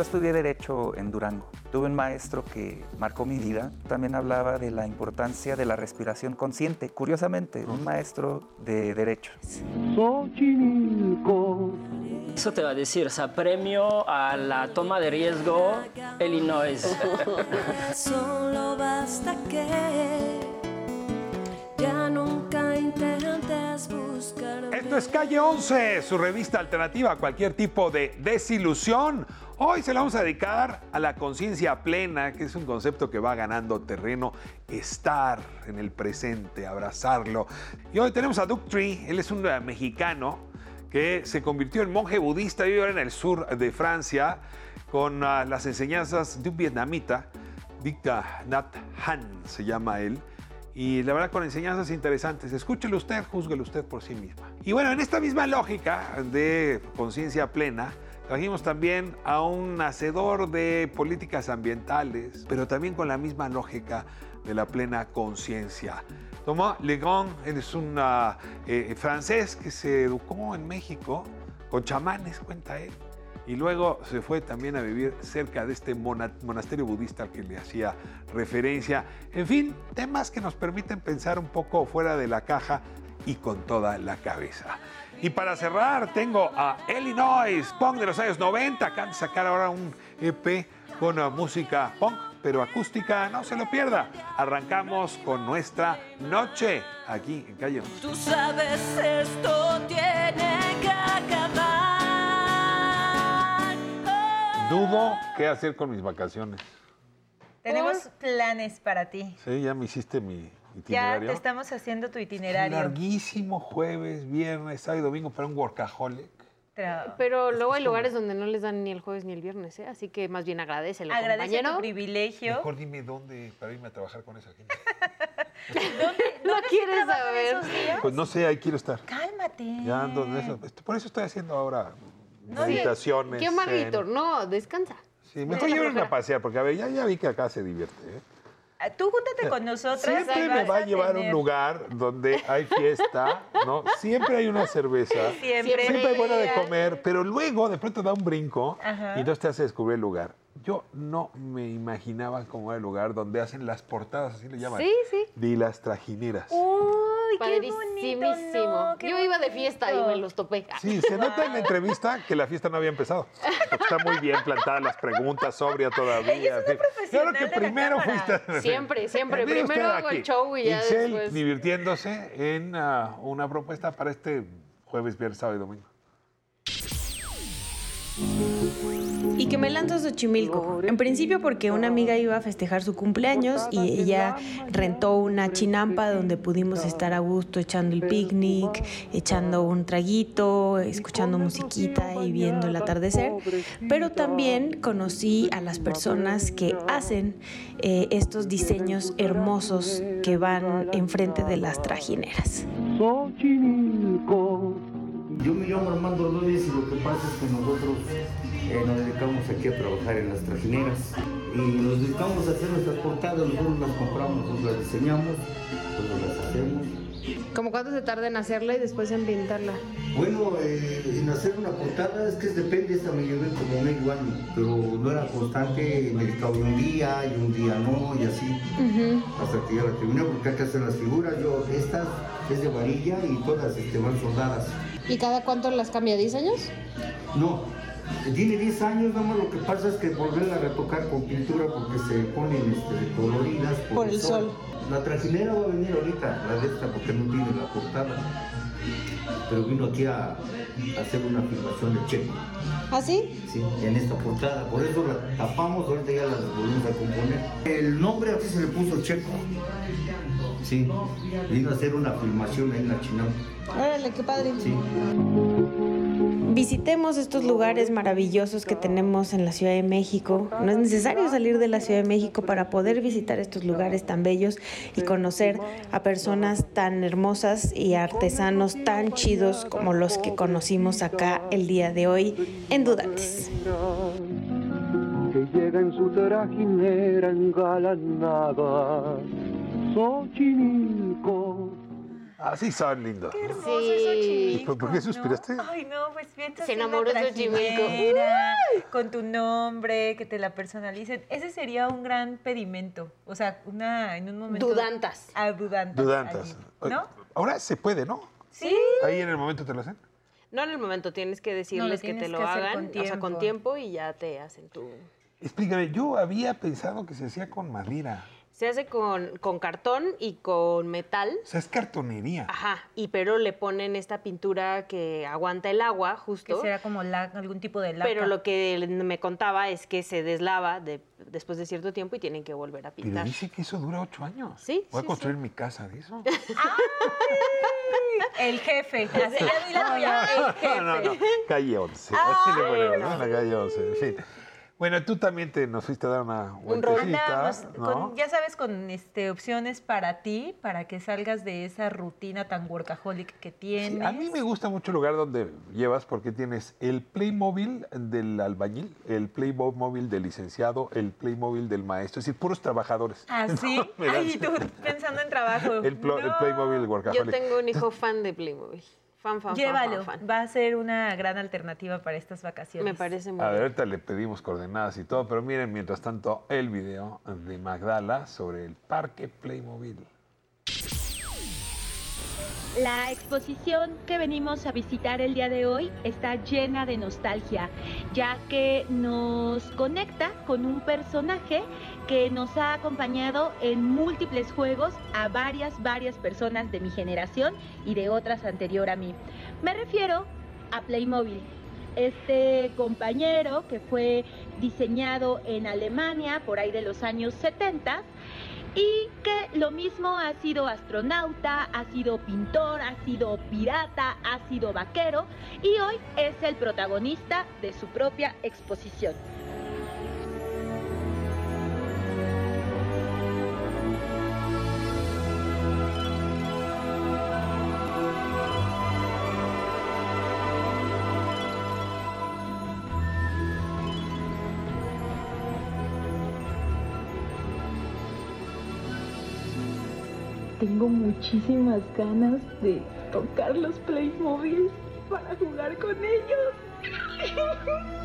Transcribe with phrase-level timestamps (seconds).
[0.00, 1.50] Yo estudié Derecho en Durango.
[1.70, 3.70] Tuve un maestro que marcó mi vida.
[3.86, 6.88] También hablaba de la importancia de la respiración consciente.
[6.88, 9.30] Curiosamente, un maestro de Derecho.
[12.34, 15.74] Eso te va a decir, o sea, premio a la toma de riesgo
[16.18, 16.80] Illinois.
[17.94, 20.40] Solo basta que
[21.76, 24.78] ya nunca intentes buscarme.
[24.78, 29.26] Esto es Calle 11, su revista alternativa a cualquier tipo de desilusión.
[29.62, 33.18] Hoy se la vamos a dedicar a la conciencia plena, que es un concepto que
[33.18, 34.32] va ganando terreno,
[34.68, 37.46] estar en el presente, abrazarlo.
[37.92, 40.38] Y hoy tenemos a Duke Tree, él es un eh, mexicano
[40.88, 44.38] que se convirtió en monje budista y ahora en el sur de Francia
[44.90, 47.26] con ah, las enseñanzas de un vietnamita,
[47.82, 48.74] Dicta Nat
[49.04, 50.18] Han se llama él.
[50.72, 52.54] Y la verdad con enseñanzas interesantes.
[52.54, 54.50] Escúchelo usted, júzguelo usted por sí misma.
[54.64, 57.92] Y bueno, en esta misma lógica de conciencia plena,
[58.30, 64.06] trajimos también a un hacedor de políticas ambientales, pero también con la misma lógica
[64.44, 66.04] de la plena conciencia.
[66.44, 71.24] Thomas Legrand, es un ah, eh, francés que se educó en México
[71.70, 72.92] con chamanes, cuenta él.
[73.48, 77.42] Y luego se fue también a vivir cerca de este mona- monasterio budista al que
[77.42, 77.96] le hacía
[78.32, 79.06] referencia.
[79.32, 82.80] En fin, temas que nos permiten pensar un poco fuera de la caja
[83.26, 84.78] y con toda la cabeza.
[85.22, 88.86] Y para cerrar, tengo a Illinois, punk de los años 90.
[88.86, 90.66] Acaban de sacar ahora un EP
[90.98, 93.28] con música punk, pero acústica.
[93.28, 94.08] No se lo pierda.
[94.38, 98.00] Arrancamos con nuestra noche aquí en Calle 11.
[98.00, 101.90] Tú sabes, esto tiene que acabar.
[104.70, 106.62] Dudo qué hacer con mis vacaciones.
[107.62, 109.36] Tenemos planes para ti.
[109.44, 110.50] Sí, ya me hiciste mi
[110.88, 112.76] Ya te estamos haciendo tu itinerario.
[112.76, 116.28] Larguísimo jueves, viernes, sábado y domingo para un workaholic.
[117.18, 119.86] Pero luego hay lugares donde no les dan ni el jueves ni el viernes, ¿eh?
[119.86, 121.74] Así que más bien agradecelo, Agradece compañero.
[121.74, 122.54] tu privilegio.
[122.56, 124.74] Mejor dime dónde para irme a trabajar con esa gente.
[126.02, 127.56] ¿Dónde, No dónde quieres saber.
[127.56, 127.98] esos días?
[128.00, 128.98] Pues no sé, ahí quiero estar.
[129.04, 129.84] Cálmate.
[129.84, 130.58] Ya ando en eso.
[130.82, 131.92] Por eso estoy haciendo ahora
[132.48, 133.40] No, meditaciones.
[133.42, 134.14] Qué zen.
[134.14, 134.96] no, descansa.
[135.34, 137.94] Sí, mejor llévenme a pasear, porque a ver, ya, ya vi que acá se divierte.
[138.06, 138.20] ¿eh?
[138.82, 140.00] Ah, Tú júntate con nosotras.
[140.24, 143.84] Siempre me va a llevar a un lugar donde hay fiesta, ¿no?
[143.98, 145.32] Siempre hay una cerveza.
[145.40, 145.86] Siempre.
[145.86, 149.14] Siempre hay buena de comer, pero luego de pronto da un brinco Ajá.
[149.16, 150.34] y entonces te hace descubrir el lugar.
[150.62, 154.80] Yo no me imaginaba cómo era el lugar donde hacen las portadas, así le llaman.
[154.80, 155.24] Sí, sí.
[155.34, 156.50] De las trajineras.
[156.50, 158.68] Uy, qué bonito.
[158.68, 160.66] No, qué Yo iba de fiesta y me los topé.
[160.80, 163.26] Sí, se nota en la entrevista que la fiesta no había empezado.
[163.70, 166.34] Está muy bien plantadas las preguntas, sobria todavía.
[166.34, 168.60] Ella es una profesional Claro que de primero fuiste.
[168.60, 169.44] Siempre, siempre.
[169.44, 171.32] Primero hago aquí, el show y ya Itzel después.
[171.32, 174.44] divirtiéndose en ah, una propuesta para este
[174.84, 175.89] jueves, viernes, sábado y domingo.
[179.40, 180.82] Y que me lanzo a Xochimilco.
[180.82, 184.36] En principio porque una amiga iba a festejar su cumpleaños y ella
[184.70, 188.84] rentó una chinampa donde pudimos estar a gusto echando el picnic,
[189.14, 193.32] echando un traguito, escuchando musiquita y viendo el atardecer.
[193.88, 197.34] Pero también conocí a las personas que hacen
[197.78, 202.66] eh, estos diseños hermosos que van enfrente de las trajineras.
[205.42, 207.96] Yo me llamo Armando Rodríguez y lo que pasa es que nosotros
[208.70, 210.98] eh, nos dedicamos aquí a trabajar en las trajineras
[211.54, 215.36] y nos dedicamos a hacer nuestras portadas, nosotros las compramos, nosotros las diseñamos,
[215.98, 216.86] nosotros las hacemos.
[217.54, 219.72] ¿Cómo cuánto se tarda en hacerla y después en pintarla?
[220.16, 224.48] Bueno, eh, en hacer una portada es que depende, esta me llevé como medio año,
[224.54, 228.46] pero no era constante, me dedicaba un día y un día no y así,
[229.42, 232.06] hasta que ya la terminé, porque hay que hacer las figuras, yo, estas
[232.50, 234.68] es de varilla y todas este, van soldadas.
[235.08, 236.16] ¿Y cada cuánto las cambia?
[236.16, 236.60] ¿10 años?
[237.36, 237.64] No,
[238.34, 241.66] tiene 10 años, nada más lo que pasa es que volverla a retocar con pintura
[241.66, 244.50] porque se ponen este, coloridas Por el sol.
[244.90, 248.16] La trajinera va a venir ahorita, la de esta, porque no tiene la portada.
[249.48, 252.32] Pero vino aquí a, a hacer una filmación de Checo,
[252.90, 253.40] ¿Ah, sí?
[253.52, 253.62] ¿sí?
[253.84, 254.66] en esta portada.
[254.68, 257.40] Por eso la tapamos, ahorita ya la volvimos a componer.
[257.64, 259.30] El nombre aquí se le puso Checo.
[260.64, 260.88] Sí,
[261.50, 263.32] vino a hacer una filmación ahí en la Chinampa.
[263.76, 264.52] Órale, qué padre.
[264.58, 264.74] Sí.
[266.52, 270.50] Visitemos estos lugares maravillosos que tenemos en la Ciudad de México.
[270.60, 274.24] No es necesario salir de la Ciudad de México para poder visitar estos lugares tan
[274.24, 274.56] bellos
[274.96, 275.58] y conocer
[275.92, 281.92] a personas tan hermosas y artesanos tan chidos como los que conocimos acá el día
[281.92, 282.34] de hoy
[282.68, 283.48] en Dudantes.
[285.32, 289.18] que llega en su trajinera engalanada,
[289.94, 291.70] Xochimilco.
[292.38, 293.34] Así son lindos.
[293.34, 293.90] Qué hermoso Sí.
[293.90, 295.02] es ¿Y Xochimilco, por- qué ¿no?
[295.02, 295.56] suspiraste?
[295.68, 297.82] Ay, no, pues piensas Se enamoró de Xochimilco.
[298.90, 301.22] Con tu nombre, que te la personalicen.
[301.28, 303.12] Ese sería un gran pedimento.
[303.26, 304.68] O sea, una, en un momento...
[304.68, 305.28] Dudantas.
[305.34, 306.02] Ah, dudantas.
[306.04, 306.56] Dudantas.
[306.80, 307.06] allí, ¿No?
[307.34, 308.22] Ahora se puede, ¿no?
[308.50, 308.74] Sí.
[309.04, 309.96] Ahí en el momento te lo hacen.
[310.50, 313.04] No en el momento, tienes que decirles que tienes te lo que hagan, con o
[313.04, 313.74] sea, con tiempo.
[313.74, 314.90] tiempo y ya te hacen tu...
[315.40, 318.24] Explícame, yo había pensado que se hacía con madera.
[318.60, 321.30] Se hace con, con cartón y con metal.
[321.42, 322.44] O sea, es cartonería.
[322.46, 326.60] Ajá, y pero le ponen esta pintura que aguanta el agua, Que justo.
[326.60, 328.04] será como la- algún tipo de laca.
[328.06, 332.18] Pero lo que me contaba es que se deslava de- después de cierto tiempo y
[332.18, 333.24] tienen que volver a Pero pintar.
[333.24, 334.60] dice que eso dura ocho años.
[334.60, 336.22] Sí, Voy a sí, construir mi casa de eso.
[338.38, 339.04] El jefe.
[339.14, 340.22] Así ya vi la tuya.
[340.24, 340.80] El jefe.
[340.82, 341.20] No, no, no.
[341.48, 342.14] Calle 11.
[342.14, 343.16] Así le ponemos, ¿no?
[343.16, 343.88] La calle 11.
[343.88, 344.16] En fin.
[344.80, 348.08] Bueno, tú también te nos fuiste a dar una vueltecita, Andábamos ¿no?
[348.08, 352.66] con- ya sabes, con este, opciones para ti, para que salgas de esa rutina tan
[352.66, 354.02] workaholic que Sí, tienes.
[354.08, 358.96] a mí me gusta mucho el lugar donde llevas porque tienes el Playmobil del albañil,
[359.06, 363.26] el Playmobil del licenciado, el Playmobil del maestro, es decir, puros trabajadores.
[363.28, 363.78] ¿Ah, sí?
[363.98, 364.50] No, Ay, tú
[364.82, 365.74] pensando en trabajo.
[365.74, 366.16] el, No.
[366.38, 367.30] Playmobil Yo workaholic.
[367.30, 368.82] tengo un hijo fan de Playmobil.
[369.22, 370.02] Fan, fan, fan, Llévalo.
[370.02, 370.28] fan, fan.
[370.30, 372.90] Va a ser una gran alternativa para estas vacaciones.
[372.92, 373.62] Me parece muy A ver, bien.
[373.64, 378.64] ahorita le pedimos coordenadas y todo, pero miren mientras tanto el video de Magdala sobre
[378.64, 379.98] el parque Playmobil.
[382.78, 387.68] La exposición que venimos a visitar el día de hoy está llena de nostalgia,
[388.14, 391.64] ya que nos conecta con un personaje
[392.06, 397.94] que nos ha acompañado en múltiples juegos a varias, varias personas de mi generación y
[397.94, 399.16] de otras anterior a mí.
[399.62, 400.24] Me refiero
[400.70, 401.59] a Playmobil.
[401.96, 404.24] Este compañero que fue
[404.60, 408.02] diseñado en Alemania por ahí de los años 70
[408.74, 414.72] y que lo mismo ha sido astronauta, ha sido pintor, ha sido pirata, ha sido
[414.72, 415.26] vaquero
[415.62, 419.14] y hoy es el protagonista de su propia exposición.
[441.20, 442.80] Muchísimas ganas de
[443.12, 444.70] tocar los Playmobil
[445.10, 446.54] para jugar con ellos.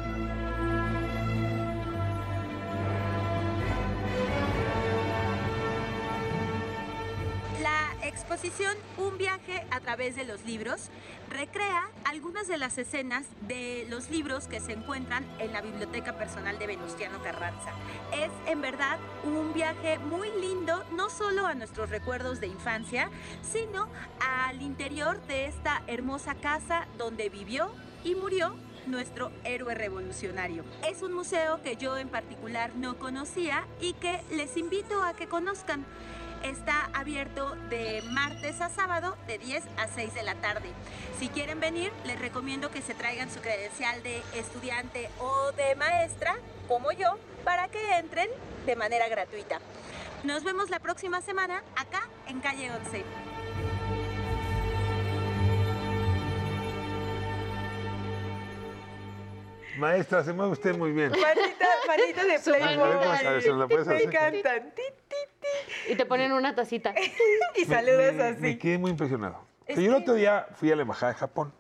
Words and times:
exposición 8.26 8.76
Un 8.98 9.20
viaje 9.20 9.64
a 9.70 9.80
través 9.82 10.16
de 10.16 10.26
los 10.26 10.44
libros 10.46 10.90
recrea 11.30 11.84
algunas 12.06 12.48
de 12.48 12.58
las 12.58 12.76
escenas 12.80 13.28
de 13.42 13.86
los 13.88 14.10
libros 14.10 14.48
que 14.48 14.60
se 14.60 14.74
encuentran 14.74 15.24
en 15.38 15.54
la 15.54 15.62
biblioteca 15.62 16.18
personal 16.18 16.58
de 16.58 16.66
Venustiano 16.66 17.22
Carranza. 17.22 17.70
Es 18.14 18.32
en 18.48 18.62
verdad 18.62 18.98
un 19.26 19.54
viaje 19.54 20.00
muy 20.00 20.30
lindo, 20.42 20.84
no 20.94 21.12
solo 21.12 21.46
a 21.46 21.54
nuestros 21.54 21.92
recuerdos 21.92 22.40
de 22.40 22.48
infancia, 22.48 23.12
sino 23.44 23.90
al 24.20 24.60
interior 24.60 25.22
de 25.28 25.46
esta 25.46 25.84
hermosa 25.86 26.34
casa 26.34 26.88
donde 26.98 27.30
vivió 27.30 27.72
y 28.04 28.16
murió 28.16 28.56
nuestro 28.88 29.32
héroe 29.44 29.76
revolucionario. 29.76 30.64
Es 30.88 31.04
un 31.04 31.14
museo 31.14 31.62
que 31.62 31.76
yo 31.76 31.98
en 31.98 32.10
particular 32.10 32.72
no 32.76 32.98
conocía 32.98 33.66
y 33.80 33.94
que 33.94 34.22
les 34.32 34.58
invito 34.58 35.04
a 35.04 35.16
que 35.16 35.28
conozcan. 35.28 35.86
Está 36.46 36.92
abierto 36.94 37.56
de 37.72 38.04
martes 38.12 38.62
a 38.62 38.70
sábado 38.70 39.18
de 39.26 39.40
10 39.40 39.64
a 39.78 39.88
6 39.88 40.14
de 40.14 40.22
la 40.22 40.36
tarde. 40.36 40.70
Si 41.20 41.28
quieren 41.28 41.60
venir, 41.60 41.92
les 42.06 42.20
recomiendo 42.20 42.70
que 42.70 42.84
se 42.84 42.94
traigan 42.94 43.32
su 43.32 43.42
credencial 43.42 44.04
de 44.04 44.22
estudiante 44.36 45.10
o 45.18 45.52
de 45.54 45.74
maestra, 45.74 46.36
como 46.68 46.92
yo, 46.92 47.18
para 47.44 47.68
que 47.70 47.98
entren 47.98 48.30
de 48.68 48.76
manera 48.76 49.10
gratuita. 49.10 49.60
Nos 50.24 50.44
vemos 50.44 50.70
la 50.70 50.78
próxima 50.78 51.20
semana 51.22 51.64
acá 51.76 52.08
en 52.28 52.40
Calle 52.42 52.70
11. 52.70 53.04
Maestra, 59.80 60.24
se 60.24 60.32
mueve 60.32 60.52
usted 60.52 60.78
muy 60.78 60.92
bien. 60.92 61.10
Manita, 61.10 61.68
manita 61.88 62.24
de 62.24 62.40
puedes 63.68 63.88
Me 63.88 64.04
encantan. 64.04 64.74
Y 65.90 65.96
te 65.96 66.06
ponen 66.06 66.32
una 66.32 66.56
tacita. 66.56 66.94
Y 67.56 67.66
saludas 67.66 68.14
me, 68.16 68.24
así. 68.24 68.42
Me 68.42 68.58
quedé 68.58 68.78
muy 68.78 68.92
impresionado. 68.92 69.36
O 69.36 69.66
sea, 69.66 69.76
Es 69.76 69.80
yo 69.82 69.86
el 69.86 69.96
que- 69.98 70.02
otro 70.04 70.14
día 70.16 70.46
fui 70.54 70.72
a 70.72 70.76
la 70.76 70.82
Embajada 70.84 71.14
de 71.14 71.18
Japón. 71.18 71.54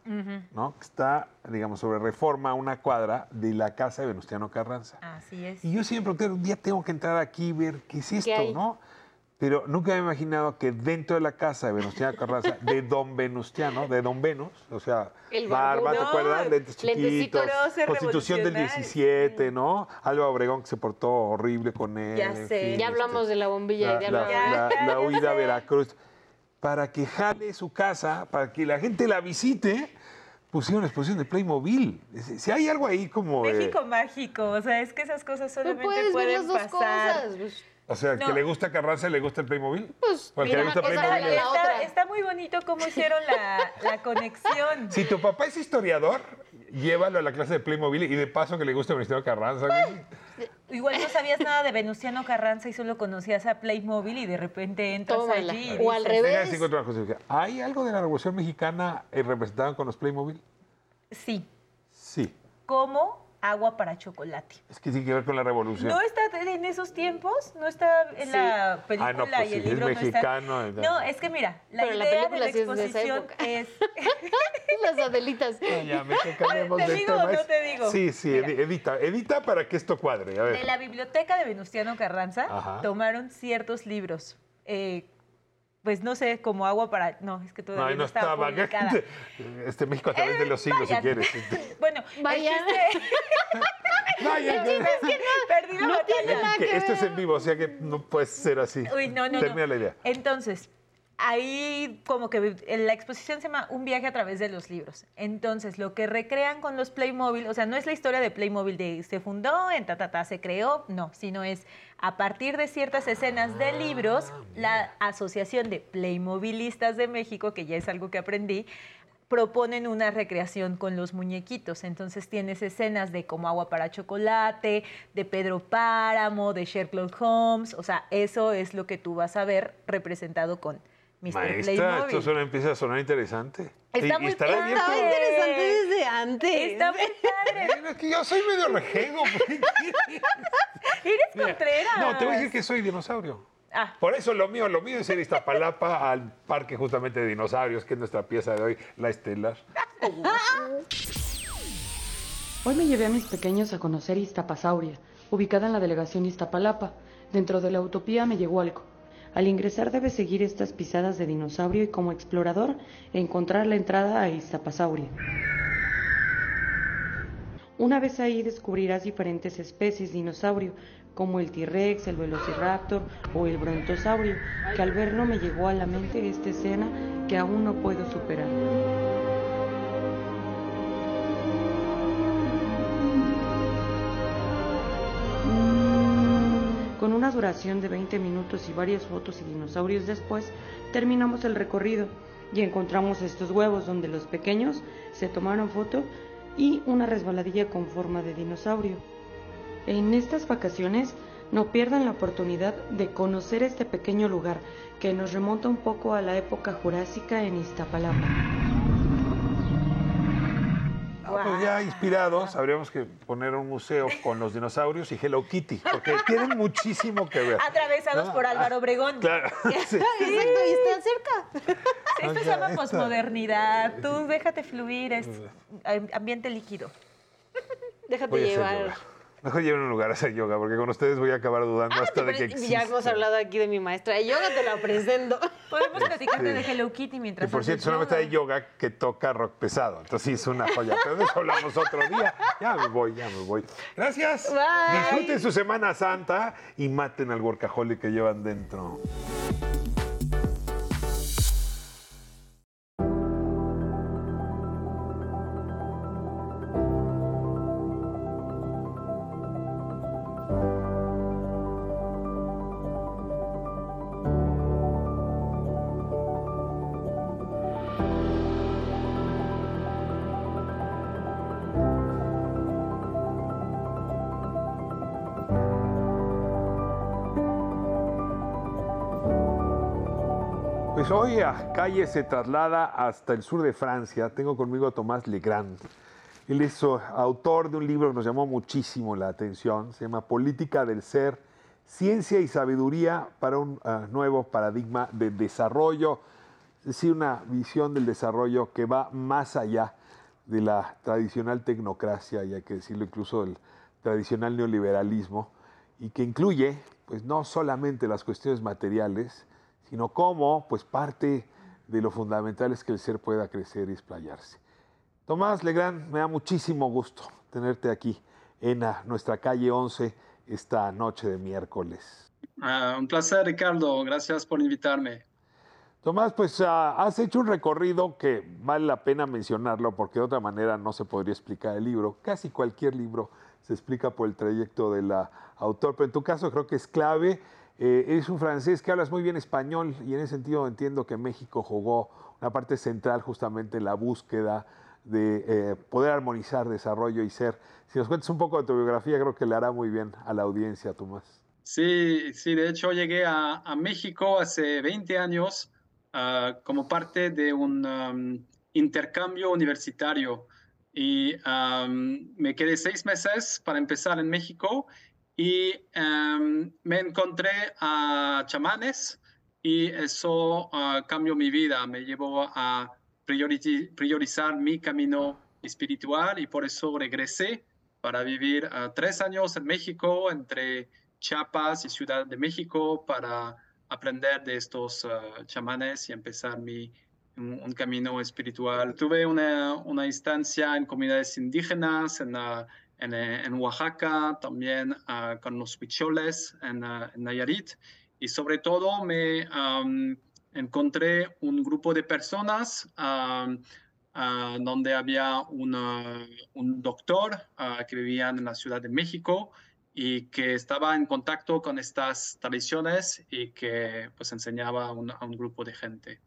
¿no? 0.53 0.75
Que 0.77 0.83
está, 0.83 1.27
digamos, 1.49 1.79
sobre 1.79 1.99
reforma 1.99 2.53
una 2.53 2.81
cuadra 2.81 3.27
de 3.31 3.53
la 3.53 3.73
casa 3.75 4.01
de 4.01 4.09
Venustiano 4.09 4.51
Carranza. 4.51 4.97
Así 5.01 5.45
es. 5.45 5.63
Y 5.63 5.71
yo 5.71 5.83
siempre, 5.83 6.11
un 6.27 6.43
día 6.43 6.55
tengo 6.55 6.83
que 6.83 6.91
entrar 6.91 7.17
aquí 7.17 7.47
y 7.47 7.51
ver 7.53 7.81
qué 7.87 7.99
es 7.99 8.11
esto? 8.11 8.53
¿no? 8.53 8.79
Pero 9.37 9.65
nunca 9.67 9.91
me 9.91 9.97
he 9.97 9.99
imaginado 9.99 10.57
que 10.57 10.71
dentro 10.71 11.15
de 11.15 11.21
la 11.21 11.33
casa 11.33 11.67
de 11.67 11.73
Venustiano 11.73 12.17
Carranza, 12.17 12.57
de 12.61 12.81
Don 12.81 13.17
Venustiano, 13.17 13.85
de 13.87 14.01
Don 14.01 14.21
Venus, 14.21 14.51
o 14.71 14.79
sea, 14.79 15.11
El 15.29 15.49
barba, 15.49 15.91
¿te 15.91 15.97
acuerdas? 15.97 16.49
Lentes 16.49 16.77
chiquitos, 16.77 17.41
Constitución 17.85 18.43
del 18.43 18.53
revolucionario, 18.53 18.75
17, 18.75 19.51
¿no? 19.51 19.89
Álvaro 20.03 20.31
Obregón 20.31 20.61
que 20.61 20.67
se 20.67 20.77
portó 20.77 21.11
horrible 21.11 21.73
con 21.73 21.97
él. 21.97 22.17
Ya 22.17 22.27
en 22.27 22.47
sé. 22.47 22.59
fin, 22.61 22.79
Ya 22.79 22.85
este, 22.87 23.01
hablamos 23.01 23.27
de 23.27 23.35
la 23.35 23.47
bombilla 23.47 23.95
la, 23.95 24.01
y 24.01 24.05
de 24.05 24.11
la- 24.11 24.29
Ya, 24.29 24.69
la 24.69 24.87
ya 24.87 24.99
huida 25.01 25.31
a. 25.31 25.33
Veracruz. 25.33 25.95
Para 26.61 26.91
que 26.91 27.05
jale 27.05 27.53
su 27.53 27.71
casa, 27.73 28.27
para 28.31 28.53
que 28.53 28.65
la 28.65 28.79
gente 28.79 29.05
la 29.07 29.19
visite, 29.19 29.93
pusieron 30.49 30.79
una 30.79 30.87
exposición 30.87 31.17
de 31.17 31.25
Playmobil. 31.25 32.01
Si 32.37 32.49
hay 32.51 32.69
algo 32.69 32.87
ahí 32.87 33.09
como... 33.09 33.43
México 33.43 33.85
mágico, 33.85 34.49
o 34.49 34.61
sea, 34.61 34.81
es 34.81 34.93
que 34.93 35.01
esas 35.01 35.23
cosas 35.25 35.51
solamente 35.53 35.83
puedes 35.83 36.03
ver 36.05 36.13
pueden 36.13 36.33
las 36.33 36.47
dos 36.47 36.57
pasar. 36.57 36.71
cosas. 36.71 37.35
pues. 37.37 37.65
O 37.87 37.95
sea, 37.95 38.17
que 38.17 38.25
No. 38.27 38.33
le 38.33 38.43
gusta 38.43 38.67
a 38.67 38.71
Carranza 38.71 39.07
y 39.07 39.11
le 39.11 39.19
gusta 39.19 39.41
el 39.41 39.47
Playmobil. 39.47 39.93
Pues, 39.99 40.33
O 40.35 40.43
que 40.43 40.49
le 40.55 40.63
gusta 40.63 40.81
Playmobil. 40.81 41.35
la 41.35 41.81
Está, 41.83 42.05
muy 42.05 42.21
bonito 42.23 42.59
cómo 42.65 42.85
hicieron 42.87 43.19
la, 43.27 43.71
la 43.83 44.01
conexión. 44.01 44.91
Si 44.91 45.03
tu 45.05 45.19
papá 45.19 45.45
es 45.45 45.57
historiador, 45.57 46.21
llévalo 46.71 47.19
a 47.19 47.21
la 47.21 47.31
clase 47.31 47.53
de 47.53 47.59
Playmobil 47.59 48.03
y 48.03 48.15
de 48.15 48.27
paso 48.27 48.57
que 48.57 48.65
le 48.65 48.73
guste 48.73 48.93
Venustiano 48.93 49.23
Carranza. 49.23 49.67
güey. 49.67 50.05
Igual 50.71 50.99
no 50.99 51.07
sabías 51.09 51.39
nada 51.39 51.61
de 51.63 51.71
Venustiano 51.71 52.25
Carranza 52.25 52.67
y 52.69 52.73
solo 52.73 52.97
conocías 52.97 53.45
a 53.45 53.59
Playmobil 53.59 54.17
y 54.17 54.25
de 54.25 54.37
repente 54.37 54.95
entras 54.95 55.19
Tómala. 55.19 55.53
allí. 55.53 55.73
y 55.73 55.77
O 55.85 55.91
al 55.91 56.03
revés. 56.05 56.49
¿Hay 57.29 57.61
algo 57.61 57.85
de 57.85 57.91
la 57.91 58.01
Revolución 58.01 58.35
Mexicana 58.35 59.05
eh, 59.11 59.21
representado 59.23 59.75
con 59.75 59.85
los 59.85 59.95
Playmobil? 59.97 60.41
Sí, 61.11 61.47
Sí. 61.91 62.33
como 62.65 63.24
agua 63.51 63.77
para 63.77 63.97
chocolate. 63.97 64.55
Es 64.69 64.79
que 64.79 64.91
tiene 64.91 65.05
que 65.05 65.13
ver 65.13 65.23
con 65.25 65.35
la 65.35 65.43
revolución. 65.43 65.89
No 65.89 66.01
está 66.01 66.21
en 66.41 66.65
esos 66.65 66.93
tiempos, 66.93 67.53
no 67.59 67.67
está 67.67 68.09
en 68.17 68.31
la 68.31 68.83
película 68.87 69.09
Ah, 69.09 69.13
no, 69.13 69.25
pues 69.25 69.47
y 69.47 69.49
sí, 69.49 69.55
el 69.55 69.61
es 69.65 69.69
libro 69.71 69.87
mexicano, 69.87 70.63
no 70.71 70.81
está. 70.81 71.07
es 71.07 71.17
que 71.17 71.29
mira, 71.29 71.61
la 71.71 71.83
Pero 71.83 71.95
la 71.95 72.05
idea 72.05 72.29
película 72.29 72.45
de 72.45 72.51
sí 72.53 72.65
la 72.65 72.71
es 72.73 72.77
de 72.77 72.85
esa 72.85 73.01
exposición 73.01 73.17
época. 73.17 73.45
es 73.45 73.67
Las 74.81 74.99
Adelitas. 75.07 75.61
No, 75.61 75.81
ya, 75.83 76.03
me 76.03 76.15
¿Te 76.77 76.87
de 76.87 76.93
digo 76.95 77.13
o 77.13 77.23
no 77.23 77.29
Es- 77.31 77.47
te 77.47 77.61
digo? 77.63 77.91
Sí, 77.91 78.11
sí, 78.11 78.29
Mira. 78.29 78.47
edi- 78.47 78.59
edita, 78.61 78.97
edita 78.99 79.41
para 79.41 79.67
que 79.67 79.77
esto 79.77 79.97
cuadre. 79.97 80.37
A 80.39 80.43
ver. 80.43 80.57
de 80.57 80.63
la 80.63 80.77
biblioteca 80.77 81.37
de 81.37 81.45
Venustiano 81.45 81.95
Carranza 81.95 82.45
Ajá. 82.49 82.81
tomaron 82.81 83.29
ciertos 83.29 83.85
libros. 83.85 84.37
eh, 84.65 85.05
pues 85.85 86.03
no 86.03 86.15
sé, 86.15 86.41
como 86.41 86.65
agua 86.65 86.89
para. 86.89 87.17
No, 87.21 87.41
es 87.43 87.53
que 87.53 87.61
No, 87.61 87.65
todavía 87.67 87.85
ahí 87.87 87.93
no, 87.93 87.99
no 87.99 88.05
estaba. 88.05 88.33
estaba. 88.33 88.47
publicada. 88.49 88.91
Este 89.65 89.85
México 89.85 90.09
a 90.09 90.13
través 90.13 90.37
de 90.39 90.45
los 90.47 90.59
siglos, 90.59 90.89
si 90.89 90.95
quieres. 90.95 91.29
Bueno, 91.79 92.03
Vaya. 92.21 92.57
el 92.67 92.91
chiste- 92.91 94.25
Vaya, 94.25 94.63
que- 94.63 94.77
es 94.77 94.83
que 95.01 95.19
perdí 95.47 95.77
la 95.77 95.87
No 95.87 95.93
batalla. 95.93 96.05
tiene 96.23 96.41
nada 96.41 96.57
que 96.57 96.75
esto 96.77 96.93
es 96.93 97.03
en 97.03 97.15
vivo, 97.15 97.33
o 97.35 97.39
sea 97.39 97.55
que 97.55 97.67
no 97.79 98.01
puede 98.01 98.25
ser 98.25 98.59
así. 98.59 98.83
Uy, 98.95 99.07
no, 99.09 99.29
no, 99.29 99.39
Termina 99.39 99.67
no. 99.67 99.73
la 99.73 99.79
idea. 99.79 99.95
Entonces, 100.03 100.69
ahí 101.17 102.01
como 102.07 102.29
que 102.29 102.55
la 102.77 102.93
exposición 102.93 103.39
se 103.41 103.47
llama 103.47 103.67
Un 103.69 103.85
viaje 103.85 104.07
a 104.07 104.11
través 104.13 104.39
de 104.39 104.49
los 104.49 104.69
libros. 104.69 105.05
Entonces, 105.15 105.77
lo 105.77 105.93
que 105.93 106.07
recrean 106.07 106.61
con 106.61 106.75
los 106.77 106.89
Playmobil, 106.91 107.47
o 107.47 107.53
sea, 107.53 107.65
no 107.65 107.75
es 107.77 107.85
la 107.85 107.91
historia 107.93 108.19
de 108.19 108.31
Playmobil 108.31 108.77
de 108.77 109.03
se 109.03 109.19
fundó, 109.19 109.69
en 109.71 109.85
ta, 109.85 109.97
ta, 109.97 110.11
ta, 110.11 110.23
se 110.25 110.39
creó, 110.41 110.85
no, 110.87 111.11
sino 111.13 111.43
es 111.43 111.65
a 111.99 112.17
partir 112.17 112.57
de 112.57 112.67
ciertas 112.67 113.07
escenas 113.07 113.57
de 113.57 113.71
libros, 113.79 114.31
la 114.55 114.91
Asociación 114.99 115.69
de 115.69 115.79
Playmobilistas 115.79 116.97
de 116.97 117.07
México, 117.07 117.53
que 117.53 117.65
ya 117.65 117.77
es 117.77 117.87
algo 117.89 118.11
que 118.11 118.17
aprendí, 118.17 118.65
proponen 119.27 119.87
una 119.87 120.11
recreación 120.11 120.77
con 120.77 120.95
los 120.95 121.13
muñequitos. 121.13 121.83
Entonces 121.83 122.29
tienes 122.29 122.61
escenas 122.61 123.11
de 123.11 123.25
como 123.25 123.47
agua 123.47 123.69
para 123.69 123.89
chocolate, 123.89 124.83
de 125.13 125.25
Pedro 125.25 125.59
Páramo, 125.59 126.53
de 126.53 126.65
Sherlock 126.65 127.19
Holmes. 127.19 127.73
O 127.73 127.83
sea, 127.83 128.05
eso 128.11 128.51
es 128.51 128.73
lo 128.73 128.85
que 128.85 128.97
tú 128.97 129.15
vas 129.15 129.35
a 129.35 129.45
ver 129.45 129.73
representado 129.87 130.59
con 130.59 130.79
Mr. 131.25 131.33
Maestra, 131.33 131.63
Playmobil. 131.75 132.05
esto 132.05 132.21
suena, 132.21 132.41
empieza 132.41 132.71
a 132.71 132.75
sonar 132.75 132.99
interesante. 132.99 133.71
Está 133.93 134.15
Y- 134.15 134.19
muy 134.21 134.27
estará 134.31 134.69
interesante 134.69 135.61
desde 135.61 136.05
antes. 136.05 136.51
Está 136.71 136.91
muy 136.91 137.01
padre. 137.21 137.81
Es 137.89 137.97
que 137.97 138.09
yo 138.09 138.23
soy 138.23 138.41
medio 138.47 138.67
rejego. 138.69 139.23
porque- 139.23 139.53
Eres 141.03 141.19
Mira, 141.35 141.47
Contreras. 141.47 141.97
No, 141.99 142.17
te 142.17 142.25
voy 142.25 142.33
a 142.33 142.37
decir 142.37 142.51
que 142.51 142.63
soy 142.63 142.81
dinosaurio. 142.81 143.45
Ah, 143.71 143.93
Por 143.99 144.15
eso 144.15 144.33
lo 144.33 144.47
mío, 144.47 144.67
lo 144.69 144.81
mío 144.81 144.99
es 144.99 145.09
ir 145.09 145.17
a 145.17 145.21
Iztapalapa 145.21 146.09
al 146.11 146.31
parque 146.47 146.77
justamente 146.77 147.19
de 147.19 147.27
dinosaurios, 147.27 147.85
que 147.85 147.93
es 147.93 147.97
nuestra 147.99 148.23
pieza 148.23 148.55
de 148.55 148.63
hoy, 148.63 148.77
la 148.97 149.09
estelar. 149.09 149.57
Hoy 152.63 152.75
me 152.75 152.85
llevé 152.87 153.05
a 153.05 153.09
mis 153.09 153.25
pequeños 153.25 153.73
a 153.73 153.79
conocer 153.79 154.17
Iztapasauria, 154.17 154.97
ubicada 155.29 155.67
en 155.67 155.73
la 155.73 155.79
delegación 155.79 156.25
Iztapalapa. 156.25 156.93
Dentro 157.31 157.61
de 157.61 157.69
la 157.71 157.81
utopía 157.81 158.25
me 158.25 158.37
llegó 158.37 158.61
algo. 158.61 158.83
Al 159.35 159.49
ingresar 159.49 159.91
debes 159.91 160.13
seguir 160.13 160.41
estas 160.41 160.71
pisadas 160.71 161.17
de 161.17 161.27
dinosaurio 161.27 161.83
y 161.83 161.87
como 161.87 162.13
explorador 162.13 162.77
encontrar 163.11 163.67
la 163.67 163.75
entrada 163.75 164.21
a 164.21 164.29
Iztapasauria. 164.29 165.09
Una 167.77 167.99
vez 167.99 168.21
ahí 168.21 168.43
descubrirás 168.43 169.03
diferentes 169.03 169.59
especies 169.59 170.13
dinosaurio, 170.13 170.71
como 171.13 171.41
el 171.41 171.51
T-Rex, 171.51 172.07
el 172.07 172.15
Velociraptor 172.15 173.01
o 173.33 173.45
el 173.45 173.57
Brontosaurio, 173.57 174.35
que 174.73 174.81
al 174.81 174.93
verlo 174.93 175.25
me 175.25 175.37
llegó 175.37 175.67
a 175.67 175.73
la 175.73 175.85
mente 175.85 176.29
esta 176.29 176.49
escena 176.49 176.87
que 177.27 177.37
aún 177.37 177.65
no 177.65 177.73
puedo 177.73 178.09
superar. 178.09 178.47
Con 186.99 187.11
una 187.11 187.29
duración 187.29 187.81
de 187.81 187.89
20 187.89 188.19
minutos 188.19 188.69
y 188.69 188.73
varias 188.73 189.03
fotos 189.05 189.41
y 189.41 189.43
dinosaurios 189.43 190.07
después, 190.07 190.51
terminamos 190.93 191.43
el 191.43 191.55
recorrido 191.55 192.07
y 192.53 192.61
encontramos 192.61 193.21
estos 193.21 193.51
huevos 193.51 193.85
donde 193.85 194.07
los 194.07 194.23
pequeños 194.23 194.81
se 195.11 195.27
tomaron 195.27 195.69
foto 195.69 196.03
y 196.57 196.81
una 196.85 197.05
resbaladilla 197.05 197.69
con 197.69 197.87
forma 197.87 198.21
de 198.21 198.33
dinosaurio. 198.33 198.95
En 199.87 200.13
estas 200.13 200.47
vacaciones 200.47 201.13
no 201.51 201.71
pierdan 201.71 202.05
la 202.05 202.11
oportunidad 202.11 202.75
de 202.89 203.11
conocer 203.11 203.61
este 203.61 203.83
pequeño 203.83 204.29
lugar 204.29 204.59
que 204.99 205.13
nos 205.13 205.33
remonta 205.33 205.67
un 205.67 205.77
poco 205.77 206.13
a 206.13 206.21
la 206.21 206.37
época 206.37 206.79
jurásica 206.81 207.43
en 207.43 207.57
Iztapalapa. 207.57 208.54
Ah, 211.37 211.43
pues 211.43 211.61
ya 211.61 211.81
inspirados, 211.81 212.55
habríamos 212.55 212.89
que 212.91 213.03
poner 213.05 213.53
un 213.55 213.67
museo 213.69 214.07
con 214.23 214.39
los 214.39 214.53
dinosaurios 214.53 215.11
y 215.11 215.19
Hello 215.21 215.47
Kitty, 215.47 215.81
porque 215.91 216.15
tienen 216.25 216.57
muchísimo 216.57 217.27
que 217.29 217.39
ver. 217.41 217.57
atravesados 217.61 218.29
Ah, 218.29 218.33
por 218.33 218.45
Álvaro 218.45 218.77
Obregón. 218.77 219.19
Claro. 219.19 219.49
sí. 219.63 219.97
Exacto, 219.97 220.25
y 220.29 220.71
está 220.71 221.01
cerca. 221.01 221.75
Esto 222.21 222.31
O 222.31 222.33
se 222.43 222.45
llama 222.45 222.69
esta- 222.69 222.81
posmodernidad. 222.81 223.93
Tú 224.01 224.27
déjate 224.27 224.63
fluir, 224.63 225.13
es 225.13 225.27
am- 225.83 226.07
ambiente 226.13 226.49
líquido. 226.49 226.89
Déjate 228.09 228.29
Voy 228.31 228.41
a 228.41 228.45
hacer 228.45 228.57
llevar. 228.57 228.95
Mejor 229.45 229.61
lleven 229.61 229.81
un 229.81 229.89
lugar 229.89 230.09
a 230.09 230.13
hacer 230.13 230.33
yoga, 230.33 230.57
porque 230.57 230.75
con 230.75 230.89
ustedes 230.89 231.19
voy 231.19 231.29
a 231.29 231.35
acabar 231.35 231.61
dudando 231.61 231.95
hasta 232.01 232.23
de 232.23 232.33
que 232.33 232.45
existe. 232.45 232.67
ya 232.67 232.81
hemos 232.81 233.05
hablado 233.05 233.35
aquí 233.37 233.59
de 233.59 233.67
mi 233.67 233.79
maestra 233.79 234.15
de 234.15 234.25
yoga, 234.25 234.49
te 234.55 234.63
la 234.63 234.77
presento. 234.81 235.39
Podemos 235.69 236.03
platicarte 236.03 236.47
Sí. 236.47 236.53
de 236.53 236.71
Hello 236.71 236.91
Kitty 236.91 237.19
mientras 237.19 237.51
por 237.51 237.59
haces 237.59 237.67
cierto, 237.67 237.83
solamente 237.83 238.15
yoga. 238.27 238.55
hay 238.55 238.61
yoga 238.61 238.77
que 238.79 238.89
toca 238.89 239.33
rock 239.33 239.53
pesado. 239.59 239.99
Entonces 240.01 240.23
sí 240.23 240.33
es 240.33 240.47
una 240.47 240.65
joya. 240.73 240.95
Pero 241.03 241.15
de 241.15 241.23
eso 241.25 241.33
hablamos 241.39 241.77
otro 241.77 241.99
día. 242.09 242.33
Ya 242.59 242.75
me 242.75 242.87
voy, 242.87 243.13
ya 243.13 243.29
me 243.29 243.43
voy. 243.45 243.63
Gracias. 243.95 244.51
Bye. 244.51 244.99
Disfruten 244.99 245.39
su 245.39 245.51
Semana 245.51 245.93
Santa 245.93 246.55
y 246.77 246.89
maten 246.89 247.29
al 247.29 247.39
workaholic 247.41 247.99
que 248.01 248.09
llevan 248.09 248.43
dentro. 248.43 248.99
Pues 281.07 281.19
hoy 281.19 281.39
a 281.39 281.71
calle 281.71 282.07
se 282.07 282.23
traslada 282.23 282.85
hasta 282.85 283.33
el 283.33 283.43
sur 283.43 283.61
de 283.61 283.73
Francia. 283.73 284.31
Tengo 284.31 284.57
conmigo 284.57 284.87
a 284.87 284.91
Tomás 284.91 285.27
Legrand. 285.27 285.77
Él 286.47 286.61
es 286.61 286.83
oh, 286.83 286.99
autor 286.99 287.69
de 287.69 287.77
un 287.77 287.85
libro 287.85 288.09
que 288.09 288.15
nos 288.15 288.25
llamó 288.25 288.47
muchísimo 288.47 289.15
la 289.15 289.27
atención. 289.27 289.93
Se 289.93 290.05
llama 290.05 290.21
Política 290.21 290.83
del 290.83 291.03
Ser, 291.03 291.37
Ciencia 291.85 292.39
y 292.39 292.47
Sabiduría 292.47 293.27
para 293.37 293.59
un 293.59 293.79
ah, 293.83 294.07
nuevo 294.11 294.45
paradigma 294.45 295.07
de 295.11 295.29
desarrollo. 295.29 296.21
Es 296.79 296.85
decir, 296.85 297.11
una 297.11 297.43
visión 297.49 297.93
del 297.93 298.07
desarrollo 298.07 298.73
que 298.73 298.85
va 298.85 299.11
más 299.11 299.55
allá 299.55 299.93
de 300.47 300.61
la 300.61 300.97
tradicional 301.03 301.63
tecnocracia 301.63 302.43
y 302.45 302.55
hay 302.55 302.63
que 302.63 302.73
decirlo 302.73 303.03
incluso 303.03 303.45
del 303.45 303.59
tradicional 304.01 304.57
neoliberalismo 304.57 305.51
y 305.99 306.09
que 306.09 306.23
incluye 306.23 306.79
pues 307.05 307.23
no 307.23 307.43
solamente 307.43 308.07
las 308.07 308.23
cuestiones 308.23 308.59
materiales, 308.59 309.45
sino 309.89 310.09
cómo 310.09 310.67
pues 310.67 310.83
parte 310.83 311.47
de 311.87 312.01
lo 312.01 312.11
fundamental 312.11 312.71
es 312.71 312.83
que 312.83 312.91
el 312.91 312.99
ser 312.99 313.19
pueda 313.19 313.47
crecer 313.47 313.89
y 313.89 313.93
explayarse. 313.93 314.59
Tomás 315.25 315.63
Legrand, 315.63 316.11
me 316.11 316.19
da 316.19 316.27
muchísimo 316.27 316.89
gusto 316.89 317.23
tenerte 317.49 317.89
aquí 317.89 318.21
en 318.61 318.83
nuestra 319.05 319.37
calle 319.37 319.71
11 319.71 320.13
esta 320.47 320.91
noche 320.91 321.29
de 321.29 321.37
miércoles. 321.37 322.31
Ah, 322.61 322.95
un 322.99 323.07
placer, 323.07 323.45
Ricardo. 323.45 324.03
Gracias 324.03 324.45
por 324.45 324.61
invitarme. 324.61 325.25
Tomás, 326.03 326.33
pues 326.33 326.61
ah, 326.61 327.03
has 327.03 327.17
hecho 327.17 327.39
un 327.39 327.47
recorrido 327.47 328.17
que 328.17 328.47
vale 328.59 328.85
la 328.85 329.03
pena 329.03 329.25
mencionarlo 329.25 329.95
porque 329.95 330.19
de 330.19 330.25
otra 330.25 330.39
manera 330.39 330.77
no 330.77 330.93
se 330.93 331.05
podría 331.05 331.33
explicar 331.33 331.75
el 331.75 331.83
libro. 331.83 332.17
Casi 332.21 332.49
cualquier 332.49 332.95
libro 332.95 333.31
se 333.61 333.73
explica 333.73 334.11
por 334.11 334.27
el 334.27 334.35
trayecto 334.35 334.91
del 334.91 335.11
autor, 335.57 335.95
pero 335.95 336.05
en 336.05 336.11
tu 336.11 336.21
caso 336.21 336.51
creo 336.51 336.67
que 336.67 336.75
es 336.75 336.87
clave. 336.87 337.41
Eh, 337.77 338.05
eres 338.07 338.29
un 338.29 338.39
francés 338.39 338.81
que 338.81 338.91
hablas 338.91 339.11
muy 339.11 339.21
bien 339.21 339.35
español 339.35 339.95
y 340.05 340.13
en 340.13 340.21
ese 340.21 340.35
sentido 340.35 340.65
entiendo 340.65 341.05
que 341.05 341.17
México 341.17 341.61
jugó 341.61 342.09
una 342.39 342.51
parte 342.51 342.77
central 342.77 343.21
justamente 343.21 343.77
en 343.77 343.83
la 343.83 343.95
búsqueda 343.95 344.65
de 345.03 345.43
eh, 345.47 345.75
poder 345.75 346.11
armonizar 346.11 346.69
desarrollo 346.69 347.21
y 347.21 347.29
ser. 347.29 347.59
Si 347.87 347.99
nos 347.99 348.07
cuentas 348.07 348.29
un 348.29 348.37
poco 348.37 348.61
de 348.61 348.67
tu 348.67 348.73
biografía, 348.75 349.19
creo 349.19 349.35
que 349.35 349.45
le 349.45 349.55
hará 349.55 349.71
muy 349.71 349.89
bien 349.89 350.13
a 350.25 350.33
la 350.33 350.43
audiencia, 350.43 350.93
Tomás. 350.93 351.41
Sí, 351.63 352.33
sí, 352.33 352.55
de 352.55 352.69
hecho 352.69 352.91
llegué 352.91 353.25
a, 353.25 353.55
a 353.65 353.75
México 353.75 354.39
hace 354.39 354.81
20 354.81 355.17
años 355.17 355.71
ah, 356.13 356.59
como 356.63 356.87
parte 356.87 357.29
de 357.29 357.53
un 357.53 357.85
um, 357.85 358.45
intercambio 358.73 359.51
universitario 359.51 360.47
y 360.93 361.35
me 362.37 362.55
quedé 362.55 362.77
seis 362.77 363.05
meses 363.05 363.61
para 363.65 363.79
empezar 363.79 364.17
en 364.17 364.29
México 364.29 364.87
y 365.37 365.73
me 366.83 366.99
encontré 366.99 367.73
a 367.79 368.43
chamanes 368.47 369.19
y 369.61 369.87
eso 369.87 370.69
ah, 370.73 371.03
cambió 371.07 371.35
mi 371.35 371.49
vida, 371.49 371.85
me 371.87 372.05
llevó 372.05 372.43
a 372.53 372.91
priorizar 373.25 374.55
mi 374.55 374.79
camino 374.79 375.39
espiritual 375.63 376.39
y 376.39 376.47
por 376.47 376.63
eso 376.63 376.97
regresé 376.97 377.65
para 377.99 378.21
vivir 378.23 378.65
uh, 378.65 378.93
tres 378.93 379.19
años 379.21 379.57
en 379.57 379.65
México, 379.65 380.31
entre 380.31 380.89
Chiapas 381.19 381.85
y 381.85 381.89
Ciudad 381.89 382.27
de 382.27 382.37
México, 382.37 383.03
para 383.03 383.55
aprender 383.89 384.43
de 384.43 384.57
estos 384.57 385.03
uh, 385.05 385.43
chamanes 385.45 386.07
y 386.09 386.13
empezar 386.13 386.59
mi, 386.59 386.93
un, 387.37 387.59
un, 387.63 387.71
camino 387.71 388.21
espiritual. 388.21 388.93
Tuve 388.93 389.25
una, 389.25 389.73
una 389.73 390.05
instancia 390.05 390.77
en 390.77 390.85
comunidades 390.85 391.35
indígenas, 391.39 392.21
en, 392.21 392.35
uh, 392.35 392.67
en, 392.99 393.13
en, 393.13 393.53
Oaxaca, 393.55 394.37
también 394.41 394.91
uh, 394.91 395.39
con 395.41 395.59
los 395.59 395.79
huicholes 395.79 396.55
en, 396.61 396.83
uh, 396.83 397.05
en, 397.13 397.23
Nayarit. 397.23 397.71
Y 398.19 398.27
sobre 398.27 398.57
todo 398.57 399.03
me 399.03 399.47
um, 399.49 400.15
encontré 400.53 401.35
un 401.41 401.63
grupo 401.63 401.93
de 401.93 402.03
personas 402.03 402.87
um, 402.97 403.59
uh, 404.15 404.57
donde 404.59 404.93
había 404.93 405.41
una, 405.49 406.25
un 406.53 406.81
doctor 406.81 407.37
que 407.87 407.95
vivía 407.95 408.29
en 408.29 408.45
la 408.45 408.55
Ciudad 408.55 408.81
de 408.81 408.89
México 408.89 409.51
y 409.93 410.27
que 410.27 410.53
estaba 410.53 410.93
en 410.95 411.05
contacto 411.05 411.61
con 411.61 411.79
estas 411.79 412.37
tradiciones 412.41 413.25
y 413.29 413.51
que 413.51 414.11
pues 414.17 414.33
enseñaba 414.33 414.87
a 414.87 414.91
un, 414.91 415.09
a 415.09 415.23
un 415.23 415.31
grupo 415.31 415.63
de 415.63 415.73
gente. 415.73 416.19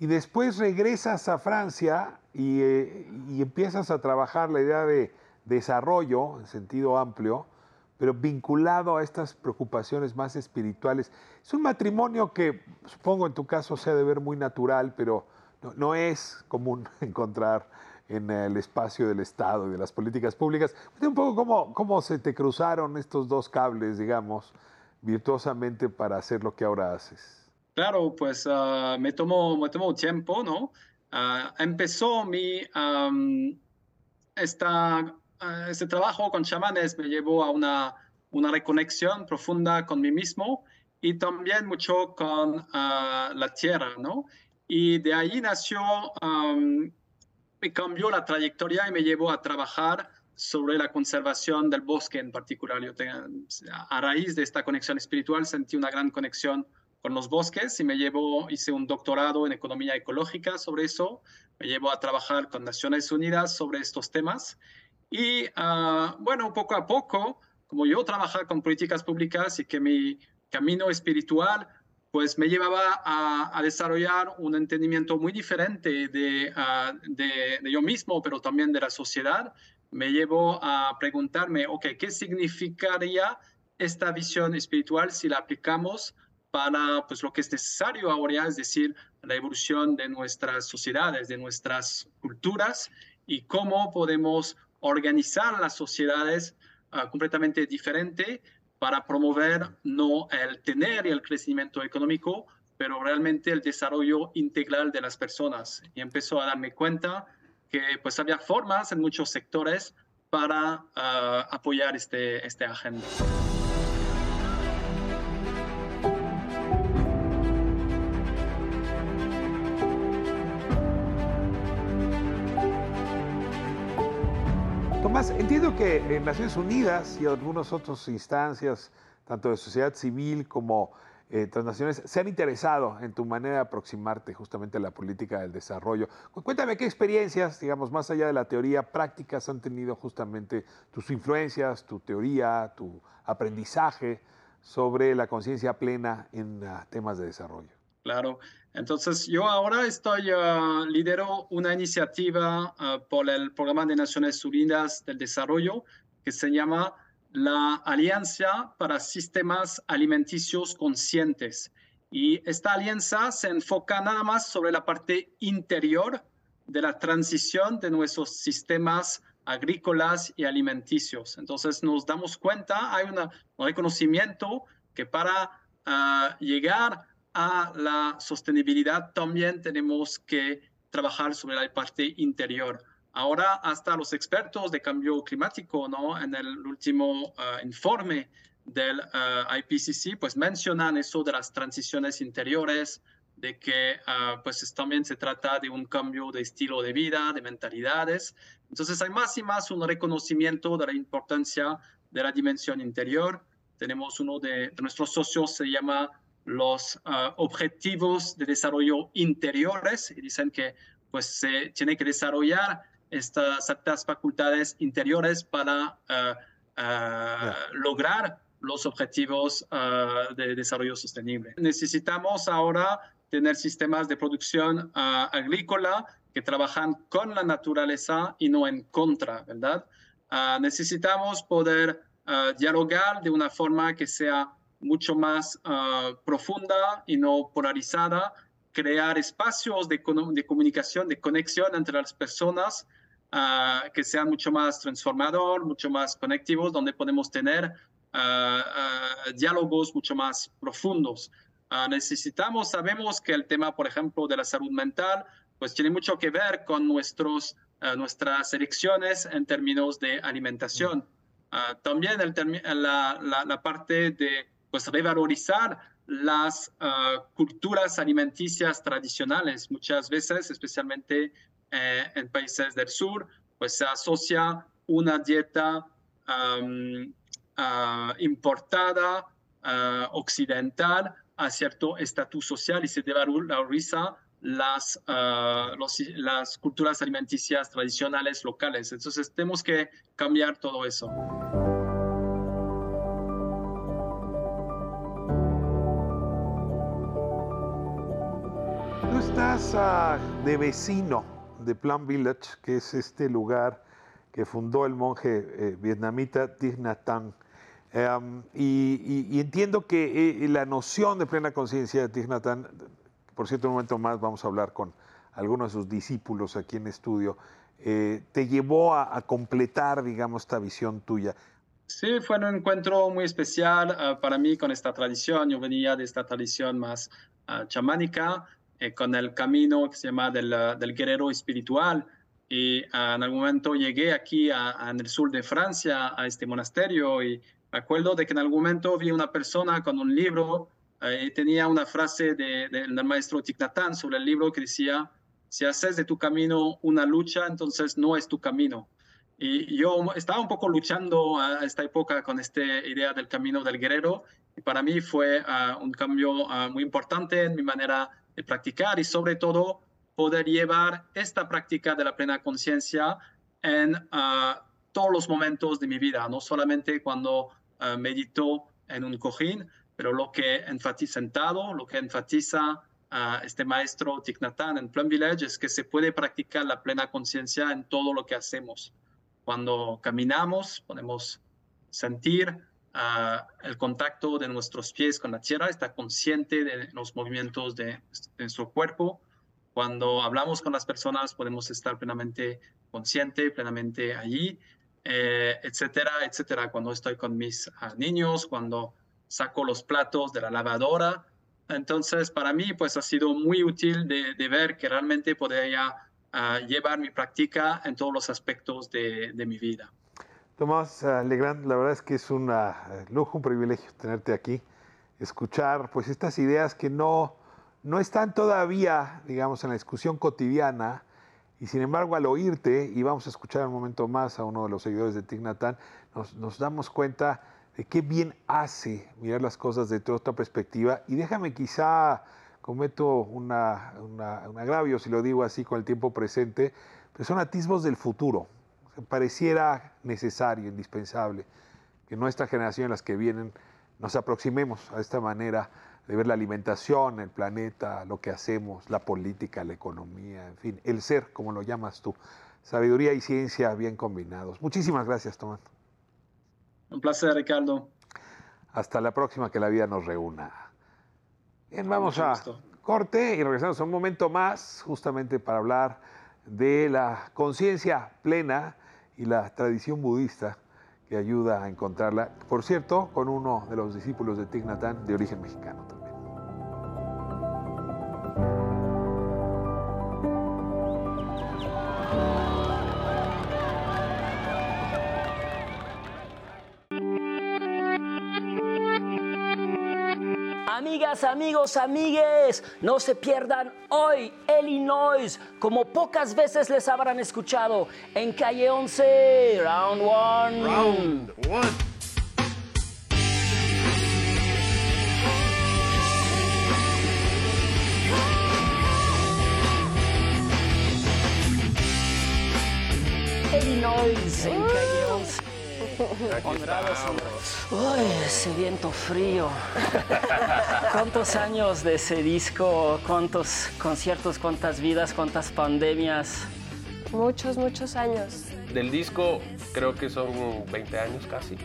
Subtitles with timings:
[0.00, 5.12] Y después regresas a Francia y, eh, y, empiezas a trabajar la idea de
[5.50, 7.46] desarrollo en sentido amplio,
[7.98, 11.12] pero vinculado a estas preocupaciones más espirituales.
[11.44, 15.26] Es un matrimonio que supongo en tu caso se ha de ver muy natural, pero
[15.76, 17.68] no, es común encontrar
[18.08, 20.74] en el espacio del Estado y de las políticas públicas.
[21.02, 24.52] Un poco cómo, cómo se te cruzaron estos dos cables, digamos,
[25.02, 27.50] virtuosamente para hacer lo que ahora haces.
[27.74, 30.72] Claro, pues uh, me, tomó, me tomó tiempo, ¿no?
[31.12, 32.62] Uh, empezó mi,
[34.36, 37.94] esta, uh, este trabajo con chamanes me llevó a una,
[38.30, 40.64] una reconexión profunda con mí mismo
[41.00, 44.26] y también mucho con la tierra, ¿no?
[44.68, 45.80] Y de ahí nació
[46.22, 46.90] um,
[47.60, 52.32] me cambió la trayectoria y me llevó a trabajar sobre la conservación del bosque en
[52.32, 52.80] particular.
[52.82, 52.92] Yo
[53.90, 56.66] a raíz de esta conexión espiritual sentí una gran conexión
[57.02, 61.22] con los bosques y me llevó, hice un doctorado en economía ecológica sobre eso,
[61.58, 64.58] me llevó a trabajar con Naciones Unidas sobre estos temas
[65.10, 70.18] y uh, bueno, poco a poco, como yo trabajaba con políticas públicas y que mi
[70.48, 71.66] camino espiritual
[72.12, 77.82] pues me llevaba a, a, desarrollar un entendimiento muy diferente de, uh, de, de, yo
[77.82, 79.52] mismo, pero también de la sociedad.
[79.92, 83.38] Me llevó a preguntarme, ok, ¿qué significaría
[83.78, 86.14] esta visión espiritual si la aplicamos
[86.50, 91.38] para pues, lo que es necesario ahora, es decir, la evolución de nuestras sociedades, de
[91.38, 92.90] nuestras culturas
[93.26, 96.56] y cómo podemos organizar las sociedades
[96.92, 98.42] uh, completamente diferente
[98.78, 105.02] para promover no el tener y el crecimiento económico, pero realmente el desarrollo integral de
[105.02, 105.82] las personas.
[105.94, 107.26] Y empezó a darme cuenta
[107.68, 109.94] que pues había formas en muchos sectores
[110.30, 113.06] para uh, apoyar este, este agenda.
[125.28, 128.90] Entiendo que en Naciones Unidas y algunas otras instancias,
[129.26, 130.92] tanto de sociedad civil como
[131.28, 135.52] eh, transnacionales, se han interesado en tu manera de aproximarte justamente a la política del
[135.52, 136.08] desarrollo.
[136.32, 141.84] Cuéntame qué experiencias, digamos, más allá de la teoría, prácticas han tenido justamente tus influencias,
[141.84, 144.22] tu teoría, tu aprendizaje
[144.62, 147.68] sobre la conciencia plena en uh, temas de desarrollo.
[148.04, 148.38] Claro,
[148.72, 155.04] entonces, yo ahora estoy, uh, lidero una iniciativa uh, por el Programa de Naciones Unidas
[155.04, 155.84] del Desarrollo
[156.24, 156.94] que se llama
[157.32, 161.72] la Alianza para Sistemas Alimenticios Conscientes.
[162.10, 166.22] Y esta alianza se enfoca nada más sobre la parte interior
[166.66, 171.38] de la transición de nuestros sistemas agrícolas y alimenticios.
[171.38, 175.50] Entonces nos damos cuenta, hay un reconocimiento que para
[175.86, 182.82] uh, llegar a la sostenibilidad también tenemos que trabajar sobre la parte interior.
[183.12, 186.20] Ahora hasta los expertos de cambio climático, ¿no?
[186.20, 188.28] En el último uh, informe
[188.64, 193.02] del uh, IPCC, pues mencionan eso de las transiciones interiores,
[193.36, 197.42] de que uh, pues también se trata de un cambio de estilo de vida, de
[197.42, 198.36] mentalidades.
[198.68, 201.78] Entonces hay más y más un reconocimiento de la importancia
[202.10, 203.44] de la dimensión interior.
[203.76, 206.10] Tenemos uno de nuestros socios, se llama
[206.50, 210.74] los uh, objetivos de desarrollo interiores y dicen que
[211.10, 219.66] pues se tiene que desarrollar estas estas facultades interiores para uh, uh, lograr los objetivos
[220.36, 221.54] de desarrollo sostenible.
[221.56, 228.82] Necesitamos ahora tener sistemas de producción agrícola que trabajan con la naturaleza y no en
[228.82, 229.86] contra, ¿verdad?
[230.60, 232.02] necesitamos poder
[232.58, 238.32] dialogar de una forma que sea mucho más uh, profunda y no polarizada,
[238.72, 242.86] crear espacios de, de, comunicación, de conexión entre las personas
[243.32, 247.72] ah, que sean mucho más transformador, mucho más conectivos, donde podemos tener
[248.12, 248.64] ah,
[249.34, 251.30] diálogos mucho más profundos.
[251.88, 255.24] Necesitamos, sabemos que el tema, por ejemplo, de la salud mental,
[255.58, 257.54] pues tiene mucho que ver con nuestros,
[257.96, 261.06] nuestras elecciones en términos de alimentación.
[261.52, 262.32] Ah, también el
[262.82, 269.70] la, la- la parte de pues, revalorizar las ah, culturas alimenticias tradicionales.
[269.70, 271.32] Muchas veces, especialmente
[271.70, 273.26] eh, en países del sur,
[273.58, 275.86] pues se asocia una dieta
[276.26, 277.12] am,
[277.56, 279.26] ah, importada,
[279.62, 284.98] ah, occidental, a cierto estatus social y se devaloriza las,
[285.78, 288.92] los- las culturas alimenticias tradicionales locales.
[288.92, 291.08] Entonces tenemos que cambiar todo eso.
[299.60, 301.22] De vecino
[301.60, 303.84] de Plum Village, que es este lugar
[304.32, 307.34] que fundó el monje eh, vietnamita Thich Nhat Hanh.
[307.92, 312.66] Em, y, entiendo que eh, la noción de plena conciencia de Thich Nhat Hanh,
[313.34, 314.94] por cierto, un momento más vamos a hablar con
[315.34, 317.36] algunos de sus discípulos aquí en estudio,
[317.80, 321.36] eh, te llevó a, completar, digamos, esta visión tuya.
[321.86, 325.50] Sí, fue un encuentro muy especial para mí con esta tradición.
[325.50, 327.10] Yo venía de esta tradición más
[327.46, 328.46] ah, chamánica,
[328.80, 332.06] eh, con el camino que se llama del, del guerrero espiritual.
[332.48, 336.26] Y ah, en algún momento llegué aquí a- a- en el sur de Francia, a
[336.26, 337.40] este monasterio, y
[337.72, 340.70] me acuerdo de que en algún momento vi una persona con un libro
[341.02, 344.50] eh, y tenía una frase de- de- del maestro Thich Nhat Hanh sobre el libro
[344.52, 345.10] que decía,
[345.48, 348.88] si haces de tu camino una lucha, entonces no es tu camino.
[349.38, 353.78] Y yo estaba un poco luchando a esta época con esta idea del camino del
[353.78, 354.24] guerrero.
[354.56, 358.10] Y para mí fue ah, un cambio ah, muy importante en mi manera
[358.42, 359.80] practicar y sobre todo
[360.14, 363.18] poder llevar esta práctica de la plena conciencia
[363.62, 369.16] en ah, todos los momentos de mi vida, no solamente cuando ah, medito en un
[369.18, 375.08] cojín, pero lo que enfatiza sentado, lo que enfatiza ah, este maestro Thich en Plum
[375.08, 378.92] Village es que se puede practicar la plena conciencia en todo lo que hacemos.
[379.44, 381.40] Cuando caminamos, podemos
[381.90, 382.56] sentir
[383.62, 388.00] el contacto de nuestros pies con la tierra, estar consciente de los movimientos de, de
[388.38, 389.20] nuestro cuerpo.
[389.72, 394.58] Cuando hablamos con las personas, podemos estar plenamente consciente, plenamente allí,
[395.04, 396.70] eh, etcétera, etcétera.
[396.70, 398.94] Cuando estoy con mis ah, niños, cuando
[399.28, 401.24] saco los platos de la lavadora.
[401.68, 405.94] Entonces, para mí, pues ha sido muy útil de, ver que realmente podría
[406.32, 409.92] ah, llevar mi práctica en todos los aspectos de mi vida.
[410.60, 412.76] Tomás eh, Legrand, la verdad es que es un ah,
[413.08, 414.60] lujo, un privilegio tenerte aquí,
[415.18, 417.32] escuchar pues estas ideas que no,
[417.82, 421.02] no están todavía, digamos, en la discusión cotidiana,
[421.60, 424.68] y sin embargo al oírte, y vamos a escuchar un momento más a uno de
[424.68, 425.76] los seguidores de
[426.14, 427.40] nos, nos damos cuenta
[427.78, 432.22] de qué bien hace mirar las cosas desde otra perspectiva, y déjame quizá,
[432.60, 436.74] cometo una- una- un agravio si lo digo así con el tiempo presente,
[437.14, 438.46] pero son atisbos del futuro
[439.08, 441.44] pareciera necesario, indispensable,
[442.08, 443.52] que nuestra generación y las que vienen
[443.98, 445.70] nos aproximemos a esta manera
[446.06, 450.80] de ver la alimentación, el planeta, lo que hacemos, la política, la economía, en fin,
[450.84, 452.14] el ser, como lo llamas tú.
[452.62, 454.60] Sabiduría y ciencia bien combinados.
[454.60, 455.60] Muchísimas gracias, Tomás.
[456.90, 457.88] Un placer, Ricardo.
[458.72, 460.50] Hasta la próxima, que la vida nos reúna.
[461.70, 462.34] Bien, vamos a
[462.82, 466.00] corte y regresamos a un momento más, justamente para hablar
[466.44, 468.76] de la conciencia plena
[469.20, 470.56] y la tradición budista
[471.10, 475.06] que ayuda a encontrarla, por cierto, con uno de los discípulos de Thich Nhat Hanh
[475.06, 475.99] de origen mexicano
[491.10, 498.32] Amigas, amigos, amigues, no se pierdan hoy Illinois, como pocas veces les habrán escuchado, en
[498.32, 500.62] calle 11, round one.
[500.62, 501.68] Round one.
[513.52, 514.99] Illinois, en calle 11.
[516.44, 516.98] Honrados.
[517.70, 519.48] Uy, ese viento frío.
[520.92, 522.98] ¿Cuántos años de ese disco?
[523.06, 524.38] ¿Cuántos conciertos?
[524.38, 525.12] ¿Cuántas vidas?
[525.12, 526.38] ¿Cuántas pandemias?
[527.12, 528.44] Muchos, muchos años.
[528.72, 529.40] Del disco
[529.74, 531.56] creo que son 20 años casi.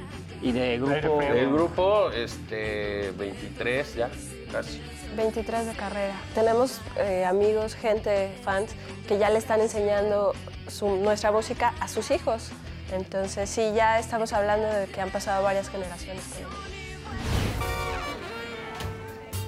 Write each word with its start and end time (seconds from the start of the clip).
¿Y 0.41 0.51
de 0.51 0.77
grupo? 0.77 1.19
Del 1.19 1.49
grupo, 1.51 2.09
este, 2.11 3.11
23 3.17 3.95
ya, 3.95 4.09
casi. 4.51 4.81
23 5.15 5.67
de 5.67 5.73
carrera. 5.73 6.15
Tenemos 6.33 6.81
eh, 6.97 7.23
amigos, 7.25 7.73
gente, 7.75 8.35
fans, 8.43 8.71
que 9.07 9.17
ya 9.17 9.29
le 9.29 9.37
están 9.37 9.61
enseñando 9.61 10.33
su- 10.67 10.97
nuestra 10.97 11.31
música 11.31 11.73
a 11.79 11.87
sus 11.87 12.11
hijos. 12.11 12.49
Entonces 12.91 13.49
sí, 13.49 13.71
ya 13.75 13.99
estamos 13.99 14.31
hablando 14.33 14.67
de 14.67 14.87
que 14.87 15.01
han 15.01 15.09
pasado 15.09 15.43
varias 15.43 15.69
generaciones. 15.69 16.23
con 16.23 16.37
ellos. 16.41 16.51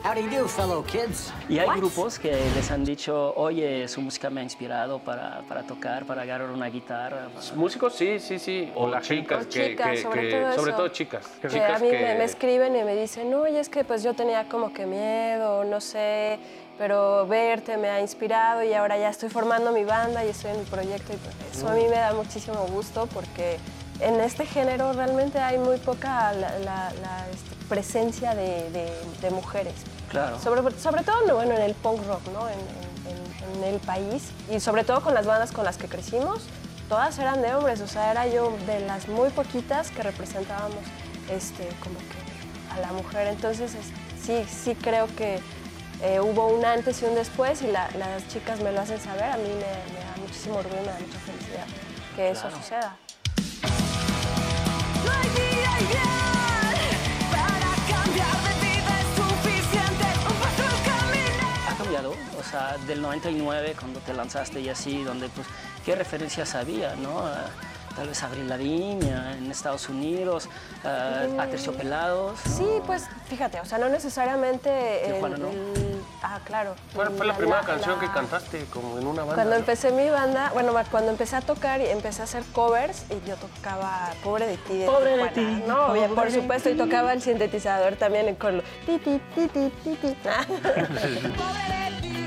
How 0.04 0.14
do 0.14 0.22
you 0.22 0.30
do, 0.30 0.48
fellow 0.48 0.84
kids? 0.86 1.34
Y 1.50 1.60
hay 1.60 1.68
grupos 1.80 2.18
que 2.18 2.32
les 2.56 2.72
han 2.72 2.86
dicho, 2.86 3.34
oye, 3.36 3.88
su 3.90 4.00
música 4.02 4.30
me 4.30 4.40
ha 4.40 4.44
inspirado 4.44 5.00
para, 5.00 5.42
para 5.50 5.64
tocar, 5.64 6.06
para 6.06 6.22
agarrar 6.22 6.50
una 6.50 6.68
guitarra. 6.68 7.28
para-". 7.34 7.56
Músicos, 7.56 7.94
sí, 7.96 8.18
sí, 8.20 8.40
sí. 8.40 8.72
O 8.76 8.88
las 8.88 9.06
chicas, 9.06 9.46
O 9.46 9.50
que, 9.50 9.70
chicas, 9.72 9.90
que- 9.92 9.98
sobre 10.02 10.22
que- 10.30 10.40
todo 10.40 10.54
sobre 10.54 10.72
eso. 10.72 10.78
todo 10.78 10.88
chicas. 10.90 11.28
Que 11.42 11.48
chicas 11.50 11.82
a 11.82 11.84
mí 11.84 11.90
que- 11.92 12.00
me, 12.00 12.16
me 12.16 12.24
escriben 12.24 12.76
y 12.78 12.84
me 12.86 12.96
dicen, 12.96 13.34
oye, 13.34 13.60
es 13.60 13.68
que 13.68 13.84
pues 13.84 14.02
yo 14.02 14.14
tenía 14.14 14.48
como 14.48 14.72
que 14.72 14.86
miedo, 14.86 15.66
no 15.66 15.82
sé, 15.82 16.40
pero 16.78 17.26
verte 17.28 17.78
me 17.78 17.90
ha 17.90 18.02
inspirado 18.02 18.64
y 18.64 18.74
ahora 18.74 18.98
ya 18.98 19.10
estoy 19.10 19.30
formando 19.30 19.72
mi 19.72 19.84
banda 19.84 20.24
y 20.24 20.30
estoy 20.30 20.52
en 20.52 20.60
mi 20.60 20.66
proyecto 20.66 21.14
y 21.14 21.18
pues, 21.18 21.36
eso 21.58 21.68
a 21.68 21.74
mí 21.74 21.84
me 21.90 21.96
da 21.98 22.14
muchísimo 22.14 22.66
gusto 22.68 23.08
porque 23.14 23.58
en 24.00 24.20
este 24.20 24.46
género 24.46 24.94
realmente 24.94 25.40
hay 25.40 25.58
muy 25.58 25.78
poca 25.78 26.32
la, 26.34 26.50
la- 26.60 26.92
la, 27.02 27.26
este, 27.34 27.56
presencia 27.68 28.36
de, 28.36 28.70
de- 28.72 28.94
de 29.22 29.30
mujeres. 29.32 29.74
Claro. 30.10 30.40
Sobre, 30.40 30.80
sobre 30.80 31.04
todo 31.04 31.26
no, 31.28 31.36
bueno, 31.36 31.54
en 31.56 31.62
el 31.64 31.74
punk 31.74 32.06
rock, 32.08 32.22
¿no? 32.32 32.48
En, 32.48 32.60
en- 32.60 33.58
en- 33.58 33.64
en 33.64 33.74
el 33.74 33.80
país 33.80 34.30
y 34.52 34.60
sobre 34.60 34.84
todo 34.84 35.02
con 35.02 35.14
las 35.16 35.26
bandas 35.26 35.52
con 35.52 35.66
las 35.66 35.78
que 35.78 35.88
crecimos, 35.88 36.44
todas 36.90 37.18
eran 37.18 37.42
de 37.42 37.54
hombres, 37.56 37.82
o 37.82 37.88
sea, 37.88 38.12
era 38.12 38.28
yo 38.28 38.56
de 38.68 38.80
las 38.82 39.08
muy 39.08 39.30
poquitas 39.30 39.90
que 39.90 40.04
representábamos 40.04 40.78
este, 41.32 41.68
como 41.84 41.98
que 41.98 42.74
a 42.78 42.80
la 42.80 42.94
mujer. 42.94 43.28
Entonces, 43.28 43.74
es- 43.74 44.24
sí, 44.26 44.46
sí 44.48 44.76
creo 44.76 45.08
que 45.18 45.40
eh, 46.02 46.20
hubo 46.20 46.48
un 46.48 46.64
antes 46.66 47.02
y 47.02 47.06
un 47.06 47.16
después 47.16 47.62
y 47.62 47.68
la- 47.68 47.90
las 47.98 48.28
chicas 48.28 48.60
me 48.62 48.72
lo 48.72 48.82
hacen 48.82 49.00
saber, 49.00 49.24
a 49.26 49.38
mí 49.38 49.50
me, 49.50 49.56
me 49.56 50.00
da 50.06 50.16
muchísimo 50.20 50.58
orgullo, 50.58 50.82
me 50.82 50.88
da 50.88 51.00
mucha 51.00 51.20
felicidad 51.20 51.66
que 52.16 52.32
eso 52.32 52.42
Claro. 52.42 52.58
suceda. 52.58 52.96
No 55.06 55.12
hay 55.12 55.30
día 55.30 55.72
ideal 55.88 56.78
para 57.32 57.70
cambiar 58.02 58.38
de 58.44 58.54
vida 58.66 58.94
es 59.02 59.10
suficiente 59.16 60.06
un 60.28 60.36
paso 60.42 60.64
al 60.64 60.84
caminar. 60.86 61.72
¿Ha 61.72 61.78
cambiado? 61.78 62.14
O 62.40 62.44
sea, 62.44 62.78
del 62.88 63.02
99, 63.02 63.76
cuando 63.80 64.00
te 64.02 64.14
lanzaste 64.14 64.60
y 64.62 64.70
así, 64.70 65.04
donde, 65.04 65.30
pues, 65.30 65.48
¿qué 65.86 65.96
referencias 65.96 66.56
había, 66.56 66.96
no? 66.96 67.24
Tal 67.98 68.08
vez 68.10 68.22
Avril 68.22 68.48
Lavigne 68.48 69.10
en 69.10 69.50
Estados 69.52 69.90
Unidos, 69.90 70.48
Mm. 70.84 71.40
Aterciopelados. 71.40 72.40
¿no? 72.46 72.56
Sí, 72.56 72.68
pues 72.86 73.06
fíjate, 73.28 73.60
o 73.60 73.66
sea, 73.66 73.80
no 73.80 73.90
necesariamente... 73.90 75.10
el- 75.10 75.20
¿no? 75.22 75.50
el- 75.50 76.02
ah, 76.22 76.40
claro. 76.46 76.76
¿Cuál 76.94 77.10
fue 77.12 77.26
la 77.26 77.36
primera 77.36 77.62
la- 77.62 77.66
canción 77.68 78.00
que 78.00 78.08
cantaste 78.12 78.66
como 78.66 79.00
en 79.00 79.08
una 79.08 79.22
banda? 79.24 79.34
Cuando 79.36 79.54
no? 79.56 79.60
empecé 79.60 79.92
mi 79.92 80.08
banda, 80.12 80.52
bueno, 80.54 80.74
cuando 80.92 81.10
empecé 81.12 81.36
a 81.38 81.42
tocar 81.42 81.82
y 81.82 81.88
empecé 81.88 82.22
a 82.22 82.26
hacer 82.26 82.44
covers 82.54 83.06
y 83.10 83.28
yo 83.28 83.36
tocaba 83.36 84.12
Pobre 84.24 84.46
de 84.46 84.58
ti. 84.58 84.84
Pobre 84.86 85.18
de 85.18 85.28
ti, 85.30 85.64
No, 85.68 85.88
pobre 85.88 86.00
bien, 86.02 86.14
por 86.16 86.32
de 86.32 86.40
supuesto, 86.40 86.70
y 86.70 86.74
ti. 86.74 86.78
tocaba 86.78 87.14
el 87.14 87.22
sintetizador 87.24 87.96
también 87.96 88.36
con 88.36 88.58
lo 88.58 88.64
ti, 88.86 89.00
ti, 89.00 89.20
ti, 89.34 89.48
ti, 89.48 89.72
ti, 89.84 89.96
ti. 90.02 90.18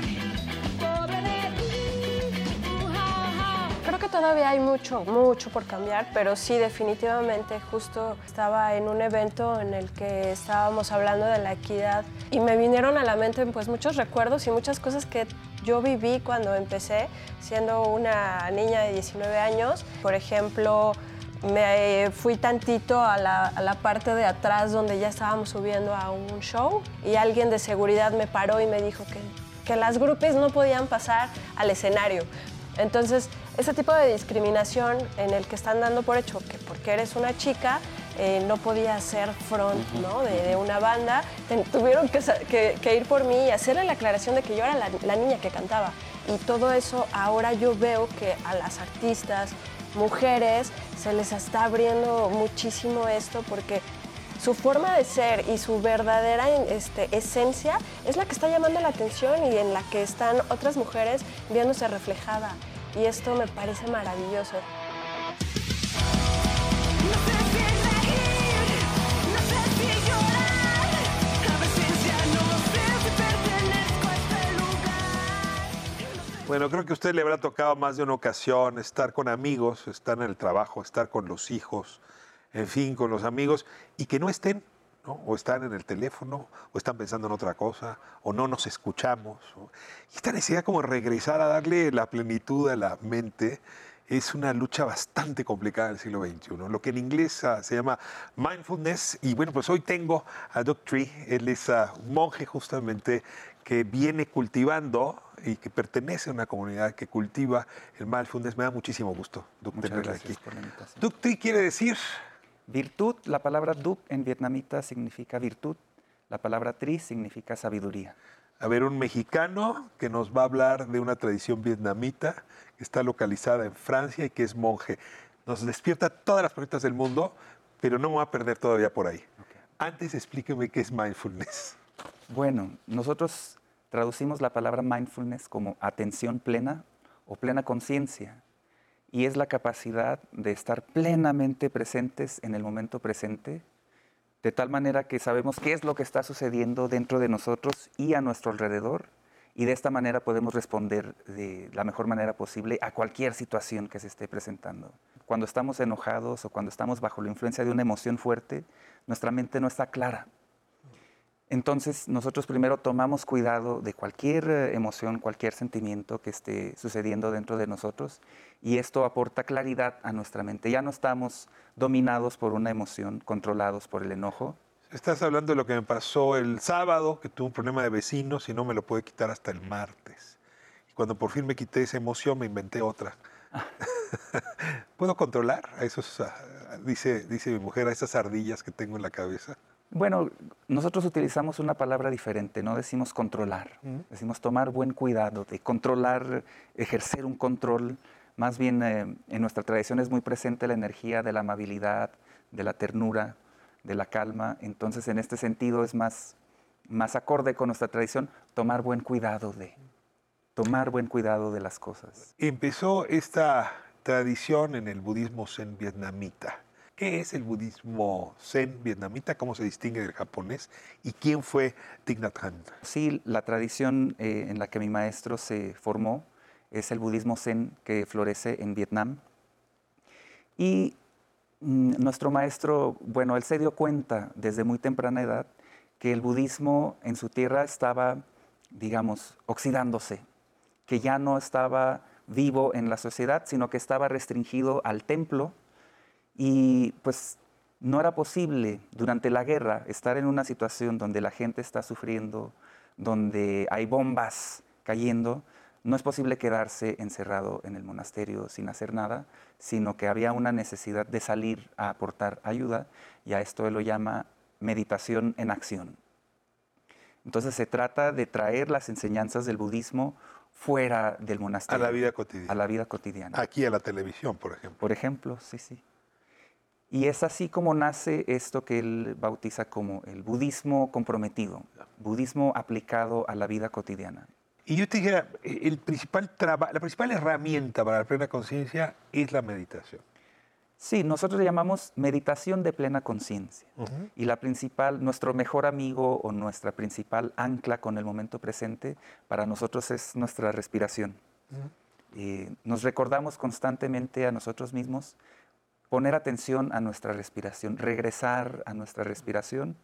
Creo 3.91 3.99
que 3.99 4.07
todavía 4.07 4.47
hay 4.47 4.59
mucho, 4.61 5.03
mucho 5.03 5.49
por 5.49 5.65
cambiar, 5.65 6.07
pero 6.13 6.37
sí, 6.37 6.57
definitivamente, 6.57 7.59
justo 7.59 8.15
estaba 8.25 8.75
en 8.75 8.87
un 8.87 9.01
evento 9.01 9.59
en 9.59 9.73
el 9.73 9.91
que 9.91 10.31
estábamos 10.31 10.93
hablando 10.93 11.25
de 11.25 11.39
la 11.39 11.51
equidad 11.51 12.05
y 12.31 12.39
me 12.39 12.55
vinieron 12.55 12.97
a 12.97 13.03
la 13.03 13.17
mente 13.17 13.45
pues 13.47 13.67
muchos 13.67 13.97
recuerdos 13.97 14.47
y 14.47 14.51
muchas 14.51 14.79
cosas 14.79 15.05
que 15.05 15.27
yo 15.65 15.81
viví 15.81 16.21
cuando 16.21 16.55
empecé 16.55 17.09
siendo 17.41 17.83
una 17.83 18.49
niña 18.51 18.79
de 18.79 18.93
19 18.93 19.37
años. 19.37 19.83
Por 20.01 20.13
ejemplo, 20.13 20.93
me 21.51 22.11
fui 22.13 22.37
tantito 22.37 23.01
a 23.01 23.17
la, 23.17 23.47
a 23.47 23.61
la 23.61 23.73
parte 23.73 24.15
de 24.15 24.23
atrás 24.23 24.71
donde 24.71 24.99
ya 24.99 25.09
estábamos 25.09 25.49
subiendo 25.49 25.93
a 25.93 26.11
un 26.11 26.39
show 26.39 26.81
y 27.05 27.15
alguien 27.15 27.49
de 27.49 27.59
seguridad 27.59 28.13
me 28.13 28.25
paró 28.25 28.61
y 28.61 28.67
me 28.67 28.81
dijo 28.81 29.03
que, 29.03 29.19
que 29.65 29.75
las 29.75 29.97
grupos 29.97 30.33
no 30.35 30.49
podían 30.49 30.87
pasar 30.87 31.27
al 31.57 31.69
escenario. 31.69 32.23
Entonces, 32.77 33.29
ese 33.57 33.73
tipo 33.73 33.93
de 33.93 34.13
discriminación 34.13 34.97
en 35.17 35.33
el 35.33 35.45
que 35.45 35.55
están 35.55 35.79
dando 35.81 36.03
por 36.03 36.17
hecho 36.17 36.39
que 36.39 36.57
porque 36.59 36.91
eres 36.91 37.15
una 37.15 37.37
chica 37.37 37.79
eh, 38.17 38.43
no 38.47 38.57
podía 38.57 38.99
ser 39.01 39.29
front 39.33 39.87
¿no? 39.95 40.21
de, 40.21 40.41
de 40.43 40.55
una 40.55 40.79
banda, 40.79 41.23
ten- 41.47 41.63
tuvieron 41.63 42.07
que, 42.09 42.21
sa- 42.21 42.37
que- 42.39 42.75
que 42.81 42.95
ir 42.95 43.05
por 43.05 43.23
mí 43.23 43.45
y 43.47 43.51
hacerle 43.51 43.83
la 43.83 43.93
aclaración 43.93 44.35
de 44.35 44.41
que 44.41 44.55
yo 44.55 44.63
era 44.63 44.75
la, 44.75 44.89
la 45.03 45.15
niña 45.15 45.37
que 45.39 45.49
cantaba. 45.49 45.91
Y 46.27 46.37
todo 46.45 46.71
eso 46.71 47.07
ahora 47.13 47.53
yo 47.53 47.75
veo 47.77 48.07
que 48.19 48.35
a 48.45 48.53
las 48.55 48.79
artistas, 48.79 49.51
mujeres, 49.95 50.71
se 51.01 51.13
les 51.13 51.31
está 51.31 51.63
abriendo 51.65 52.29
muchísimo 52.29 53.07
esto 53.07 53.43
porque 53.49 53.81
su 54.41 54.53
forma 54.53 54.97
de 54.97 55.03
ser 55.03 55.45
y 55.49 55.57
su 55.57 55.81
verdadera 55.81 56.49
este, 56.49 57.07
esencia 57.15 57.77
es 58.05 58.17
la 58.17 58.25
que 58.25 58.31
está 58.33 58.47
llamando 58.49 58.79
la 58.79 58.87
atención 58.89 59.51
y 59.51 59.57
en 59.57 59.73
la 59.73 59.83
que 59.91 60.01
están 60.01 60.37
otras 60.49 60.77
mujeres 60.77 61.21
viéndose 61.49 61.87
reflejada. 61.87 62.51
Y 62.95 63.05
esto 63.05 63.35
me 63.35 63.47
parece 63.47 63.89
maravilloso. 63.89 64.57
Bueno, 76.51 76.69
creo 76.69 76.85
que 76.85 76.91
a 76.91 76.93
usted 76.93 77.15
le 77.15 77.21
habrá 77.21 77.37
tocado 77.37 77.77
más 77.77 77.95
de 77.95 78.03
una 78.03 78.13
ocasión 78.13 78.77
estar 78.77 79.13
con 79.13 79.29
amigos, 79.29 79.87
estar 79.87 80.17
en 80.17 80.25
el 80.25 80.35
trabajo, 80.35 80.81
estar 80.81 81.09
con 81.09 81.25
los 81.25 81.49
hijos, 81.49 82.01
en 82.51 82.67
fin, 82.67 82.93
con 82.93 83.09
los 83.09 83.23
amigos, 83.23 83.65
y 83.95 84.05
que 84.05 84.19
no 84.19 84.27
estén, 84.27 84.61
¿no? 85.05 85.13
O 85.25 85.35
están 85.35 85.63
en 85.63 85.73
el 85.73 85.85
teléfono, 85.85 86.47
o 86.71 86.77
están 86.77 86.97
pensando 86.97 87.27
en 87.27 87.33
otra 87.33 87.53
cosa, 87.55 87.97
o 88.23 88.33
no 88.33 88.47
nos 88.47 88.67
escuchamos. 88.67 89.39
o- 89.55 89.69
Y 90.13 90.15
esta 90.15 90.31
necesidad 90.31 90.63
como 90.63 90.81
regresar 90.81 91.41
a 91.41 91.45
darle 91.47 91.91
la 91.91 92.07
plenitud 92.09 92.69
a 92.69 92.75
la 92.75 92.97
mente 93.01 93.59
es 94.07 94.35
una 94.35 94.51
lucha 94.53 94.83
bastante 94.83 95.45
complicada 95.45 95.87
del 95.89 95.97
siglo 95.99 96.25
XXI, 96.25 96.67
lo 96.69 96.81
que 96.81 96.89
en 96.89 96.97
inglés 96.97 97.43
ah, 97.45 97.63
se 97.63 97.75
llama 97.75 97.97
mindfulness. 98.35 99.17
Y 99.21 99.33
bueno, 99.35 99.53
pues 99.53 99.69
hoy 99.69 99.79
tengo 99.79 100.25
a 100.53 100.63
Doug 100.63 100.79
Tree, 100.83 101.09
él 101.27 101.47
es 101.47 101.69
ah, 101.69 101.93
un 102.05 102.13
monje 102.13 102.45
justamente 102.45 103.23
que 103.63 103.83
viene 103.83 104.25
cultivando 104.25 105.21
y 105.45 105.55
que 105.55 105.69
pertenece 105.69 106.29
a 106.29 106.33
una 106.33 106.45
comunidad 106.45 106.93
que 106.93 107.07
cultiva 107.07 107.65
el 107.99 108.05
mindfulness. 108.05 108.57
Me 108.57 108.65
da 108.65 108.71
muchísimo 108.71 109.13
gusto, 109.15 109.45
Muchas 109.61 109.81
tenerla 109.81 110.11
gracias 110.11 110.31
aquí. 110.37 110.43
por 110.43 110.53
la 110.55 110.61
invitación. 110.61 110.99
Duc 111.01 111.19
Tree 111.21 111.37
quiere 111.37 111.59
decir 111.59 111.97
Virtud, 112.71 113.15
la 113.25 113.39
palabra 113.39 113.73
duc 113.73 113.99
en 114.07 114.23
vietnamita 114.23 114.81
significa 114.81 115.39
virtud, 115.39 115.75
la 116.29 116.37
palabra 116.37 116.71
tri 116.71 116.99
significa 116.99 117.57
sabiduría. 117.57 118.15
A 118.59 118.67
ver, 118.69 118.83
un 118.83 118.97
mexicano 118.97 119.89
que 119.97 120.09
nos 120.09 120.31
va 120.31 120.43
a 120.43 120.45
hablar 120.45 120.87
de 120.87 121.01
una 121.01 121.17
tradición 121.17 121.61
vietnamita 121.61 122.43
que 122.77 122.83
está 122.83 123.03
localizada 123.03 123.65
en 123.65 123.73
Francia 123.73 124.23
y 124.23 124.29
que 124.29 124.43
es 124.43 124.55
monje. 124.55 124.99
Nos 125.45 125.65
despierta 125.65 126.09
todas 126.09 126.43
las 126.43 126.53
preguntas 126.53 126.81
del 126.83 126.93
mundo, 126.93 127.35
pero 127.81 127.99
no 127.99 128.07
me 128.07 128.15
voy 128.15 128.23
a 128.23 128.31
perder 128.31 128.57
todavía 128.57 128.93
por 128.93 129.07
ahí. 129.07 129.21
Antes 129.77 130.13
explíqueme 130.13 130.69
qué 130.69 130.79
es 130.79 130.91
mindfulness. 130.91 131.75
Bueno, 132.29 132.71
nosotros 132.87 133.59
traducimos 133.89 134.39
la 134.39 134.53
palabra 134.53 134.81
mindfulness 134.81 135.49
como 135.49 135.75
atención 135.81 136.39
plena 136.39 136.85
o 137.25 137.35
plena 137.35 137.63
conciencia. 137.63 138.41
Y 139.11 139.25
es 139.25 139.35
la 139.35 139.45
capacidad 139.45 140.19
de 140.31 140.51
estar 140.51 140.83
plenamente 140.83 141.69
presentes 141.69 142.39
en 142.43 142.55
el 142.55 142.63
momento 142.63 142.99
presente, 142.99 143.61
de 144.41 144.51
tal 144.51 144.69
manera 144.69 145.03
que 145.03 145.19
sabemos 145.19 145.59
qué 145.59 145.73
es 145.73 145.83
lo 145.83 145.95
que 145.95 146.03
está 146.03 146.23
sucediendo 146.23 146.87
dentro 146.87 147.19
de 147.19 147.29
nosotros 147.29 147.89
y 147.97 148.13
a 148.13 148.21
nuestro 148.21 148.51
alrededor. 148.51 149.09
Y 149.53 149.65
de 149.65 149.73
esta 149.73 149.89
manera 149.89 150.21
podemos 150.21 150.53
responder 150.53 151.13
de 151.25 151.69
la 151.73 151.83
mejor 151.83 152.07
manera 152.07 152.33
posible 152.33 152.79
a 152.81 152.91
cualquier 152.91 153.33
situación 153.33 153.89
que 153.89 153.99
se 153.99 154.07
esté 154.07 154.27
presentando. 154.27 154.93
Cuando 155.25 155.45
estamos 155.45 155.79
enojados 155.79 156.45
o 156.45 156.49
cuando 156.49 156.69
estamos 156.69 157.01
bajo 157.01 157.21
la 157.21 157.29
influencia 157.29 157.65
de 157.65 157.71
una 157.71 157.81
emoción 157.81 158.17
fuerte, 158.17 158.63
nuestra 159.07 159.31
mente 159.31 159.59
no 159.59 159.67
está 159.67 159.87
clara. 159.87 160.27
Entonces 161.51 162.07
nosotros 162.07 162.47
primero 162.47 162.77
tomamos 162.77 163.25
cuidado 163.25 163.81
de 163.81 163.93
cualquier 163.93 164.49
eh, 164.49 164.73
emoción, 164.73 165.19
cualquier 165.19 165.53
sentimiento 165.53 166.21
que 166.21 166.29
esté 166.29 166.77
sucediendo 166.77 167.29
dentro 167.29 167.57
de 167.57 167.67
nosotros 167.67 168.21
y 168.61 168.77
esto 168.77 169.05
aporta 169.05 169.43
claridad 169.43 169.97
a 170.03 170.11
nuestra 170.11 170.43
mente. 170.43 170.69
Ya 170.69 170.81
no 170.81 170.89
estamos 170.89 171.47
dominados 171.75 172.37
por 172.37 172.53
una 172.53 172.69
emoción, 172.69 173.19
controlados 173.19 173.87
por 173.87 174.03
el 174.03 174.11
enojo. 174.11 174.55
Estás 174.91 175.21
hablando 175.23 175.53
de 175.53 175.55
lo 175.55 175.65
que 175.65 175.73
me 175.73 175.81
pasó 175.81 176.35
el 176.35 176.59
sábado, 176.59 177.19
que 177.19 177.29
tuve 177.29 177.47
un 177.47 177.53
problema 177.53 177.81
de 177.81 177.89
vecinos 177.89 178.49
y 178.49 178.53
no 178.53 178.65
me 178.65 178.73
lo 178.73 178.81
pude 178.81 179.03
quitar 179.03 179.31
hasta 179.31 179.51
el 179.51 179.61
martes. 179.61 180.37
Y 180.89 180.93
cuando 180.93 181.15
por 181.15 181.31
fin 181.31 181.45
me 181.45 181.55
quité 181.55 181.83
esa 181.83 181.97
emoción, 181.97 182.37
me 182.37 182.45
inventé 182.45 182.81
otra. 182.81 183.15
¿Puedo 184.97 185.15
controlar 185.15 185.69
a 185.77 185.85
esos, 185.85 186.19
ah, 186.19 186.35
dice, 186.85 187.25
dice 187.27 187.51
mi 187.51 187.59
mujer, 187.59 187.87
a 187.87 187.91
esas 187.91 188.15
ardillas 188.15 188.63
que 188.63 188.71
tengo 188.71 188.97
en 188.97 189.01
la 189.01 189.09
cabeza? 189.09 189.57
Bueno, 189.93 190.29
nosotros 190.69 191.03
utilizamos 191.03 191.59
una 191.59 191.73
palabra 191.73 192.09
diferente, 192.09 192.63
no 192.63 192.77
decimos 192.77 193.13
controlar, 193.13 193.79
decimos 194.09 194.39
tomar 194.39 194.69
buen 194.69 194.93
cuidado 194.93 195.43
de 195.43 195.59
controlar, 195.59 196.45
ejercer 196.75 197.25
un 197.25 197.35
control 197.35 197.97
Más 198.35 198.57
bien 198.57 198.81
eh, 198.83 199.15
en 199.27 199.41
nuestra 199.41 199.63
tradición 199.63 199.99
es 199.99 200.09
muy 200.09 200.21
presente 200.21 200.67
la 200.67 200.73
energía 200.73 201.23
de 201.23 201.33
la 201.33 201.41
amabilidad, 201.41 202.11
de 202.51 202.63
la 202.63 202.73
ternura, 202.73 203.35
de 203.83 203.95
la 203.95 204.05
calma. 204.05 204.57
Entonces, 204.61 205.07
en 205.07 205.19
este 205.19 205.37
sentido 205.37 205.83
es 205.83 205.95
más, 205.95 206.35
más 206.87 207.15
acorde 207.15 207.55
con 207.55 207.67
nuestra 207.67 207.87
tradición 207.87 208.29
tomar 208.53 208.81
buen 208.81 209.01
cuidado 209.01 209.53
de, 209.53 209.75
tomar 210.53 210.89
buen 210.89 211.07
cuidado 211.07 211.51
de 211.51 211.61
las 211.61 211.79
cosas. 211.79 212.35
Empezó 212.37 213.05
esta 213.05 213.71
tradición 214.03 214.75
en 214.75 214.87
el 214.87 215.01
budismo 215.01 215.47
zen 215.47 215.77
vietnamita. 215.77 216.59
¿Qué 216.95 217.19
es 217.19 217.33
el 217.33 217.41
budismo 217.41 218.35
zen 218.39 218.83
vietnamita? 218.83 219.35
¿Cómo 219.35 219.55
se 219.55 219.63
distingue 219.63 220.01
del 220.01 220.13
japonés? 220.13 220.69
¿Y 221.03 221.13
quién 221.13 221.41
fue 221.41 221.73
Thich 222.03 222.19
Nhat 222.19 222.37
Hanh? 222.43 222.63
Sí, 222.83 223.21
la 223.25 223.41
tradición 223.41 224.15
eh, 224.19 224.45
en 224.49 224.59
la 224.59 224.67
que 224.67 224.79
mi 224.79 224.89
maestro 224.89 225.37
se 225.37 225.73
formó 225.73 226.23
es 226.71 226.91
el 226.91 226.99
budismo 226.99 227.35
zen 227.35 227.71
que 227.83 228.05
florece 228.05 228.61
en 228.61 228.73
Vietnam. 228.73 229.17
Y 230.57 230.95
mm, 231.59 231.93
nuestro 231.99 232.31
maestro, 232.31 232.95
bueno, 233.01 233.35
él 233.35 233.43
se 233.43 233.59
dio 233.59 233.71
cuenta 233.71 234.31
desde 234.35 234.63
muy 234.63 234.79
temprana 234.79 235.21
edad 235.21 235.45
que 235.99 236.11
el 236.11 236.21
budismo 236.21 236.97
en 237.03 237.15
su 237.15 237.29
tierra 237.29 237.63
estaba, 237.63 238.17
digamos, 238.71 239.37
oxidándose, 239.45 240.21
que 240.87 240.99
ya 240.99 241.19
no 241.19 241.37
estaba 241.37 242.01
vivo 242.27 242.73
en 242.73 242.89
la 242.89 242.97
sociedad, 242.97 243.43
sino 243.45 243.69
que 243.69 243.77
estaba 243.77 244.07
restringido 244.07 244.81
al 244.83 245.03
templo 245.03 245.53
y 246.35 246.93
pues 247.03 247.37
no 247.79 247.99
era 247.99 248.15
posible 248.15 248.79
durante 248.91 249.29
la 249.29 249.43
guerra 249.43 249.83
estar 249.87 250.17
en 250.17 250.25
una 250.25 250.43
situación 250.43 250.97
donde 250.97 251.21
la 251.21 251.31
gente 251.31 251.61
está 251.61 251.81
sufriendo, 251.81 252.53
donde 252.97 253.67
hay 253.71 253.85
bombas 253.85 254.63
cayendo. 254.83 255.43
No 255.83 255.95
es 255.95 256.03
posible 256.03 256.37
quedarse 256.37 256.95
encerrado 256.99 257.61
en 257.63 257.75
el 257.75 257.83
monasterio 257.83 258.49
sin 258.49 258.69
hacer 258.69 258.93
nada, 258.93 259.25
sino 259.57 259.97
que 259.97 260.07
había 260.07 260.31
una 260.31 260.51
necesidad 260.51 261.07
de 261.07 261.19
salir 261.19 261.69
a 261.75 261.89
aportar 261.89 262.39
ayuda 262.43 262.87
y 263.25 263.33
a 263.33 263.41
esto 263.41 263.67
él 263.67 263.73
lo 263.73 263.81
llama 263.81 264.27
meditación 264.59 265.33
en 265.37 265.49
acción. 265.49 265.97
Entonces 267.25 267.55
se 267.55 267.65
trata 267.65 268.11
de 268.11 268.25
traer 268.27 268.69
las 268.69 268.89
enseñanzas 268.89 269.45
del 269.45 269.57
budismo 269.57 270.15
fuera 270.51 271.17
del 271.19 271.37
A 271.37 271.41
monasterio. 271.41 271.83
la 271.85 271.91
vida 271.91 272.11
cotidiana. 272.11 272.51
A 272.51 272.55
la 272.55 272.67
vida 272.67 272.85
cotidiana. 272.85 273.41
Aquí 273.41 273.65
a 273.65 273.69
la 273.71 273.79
televisión, 273.79 274.37
por 274.37 274.53
ejemplo. 274.53 274.77
Por 274.79 274.91
ejemplo, 274.91 275.39
sí, 275.39 275.57
sí. 275.57 275.83
Y 276.91 277.05
es 277.07 277.23
así 277.23 277.47
como 277.47 277.73
nace 277.73 278.25
esto 278.27 278.65
que 278.65 278.79
él 278.79 279.15
bautiza 279.17 279.65
como 279.65 280.03
el 280.05 280.23
budismo 280.23 280.91
comprometido, 280.91 281.63
budismo 281.97 282.51
aplicado 282.55 283.25
a 283.29 283.35
la 283.35 283.47
vida 283.47 283.69
cotidiana. 283.69 284.27
Y 284.71 284.77
yo 284.77 284.87
te 284.87 284.99
dijera, 284.99 285.27
eh, 285.43 285.59
el 285.63 285.79
principal 285.79 286.31
la 286.39 286.79
principal 286.79 287.11
herramienta 287.11 287.83
para 287.83 287.97
la 287.97 288.03
plena 288.05 288.29
conciencia 288.29 288.95
es 289.11 289.33
la 289.33 289.41
meditación. 289.41 290.01
Sí, 290.77 291.03
nosotros 291.03 291.39
le 291.39 291.43
llamamos 291.43 291.91
meditación 291.97 292.63
de 292.63 292.71
plena 292.71 293.01
conciencia. 293.01 293.67
Y 294.15 294.23
la 294.23 294.37
principal, 294.37 295.03
nuestro 295.03 295.33
mejor 295.33 295.65
amigo 295.65 296.21
o 296.23 296.31
nuestra 296.31 296.71
principal 296.71 297.33
ancla 297.35 297.81
con 297.81 297.97
el 297.97 298.05
momento 298.05 298.39
presente 298.39 298.95
para 299.27 299.45
nosotros 299.45 299.91
es 299.91 300.15
nuestra 300.15 300.53
respiración. 300.53 301.15
Eh, 302.15 302.49
nos 302.63 302.81
recordamos 302.81 303.37
constantemente 303.37 304.25
a 304.25 304.31
nosotros 304.31 304.71
mismos 304.71 305.17
poner 305.89 306.15
atención 306.15 306.71
a 306.71 306.79
nuestra 306.79 307.11
respiración, 307.11 307.75
regresar 307.75 308.63
a 308.65 308.73
nuestra 308.73 309.03
respiración. 309.03 309.75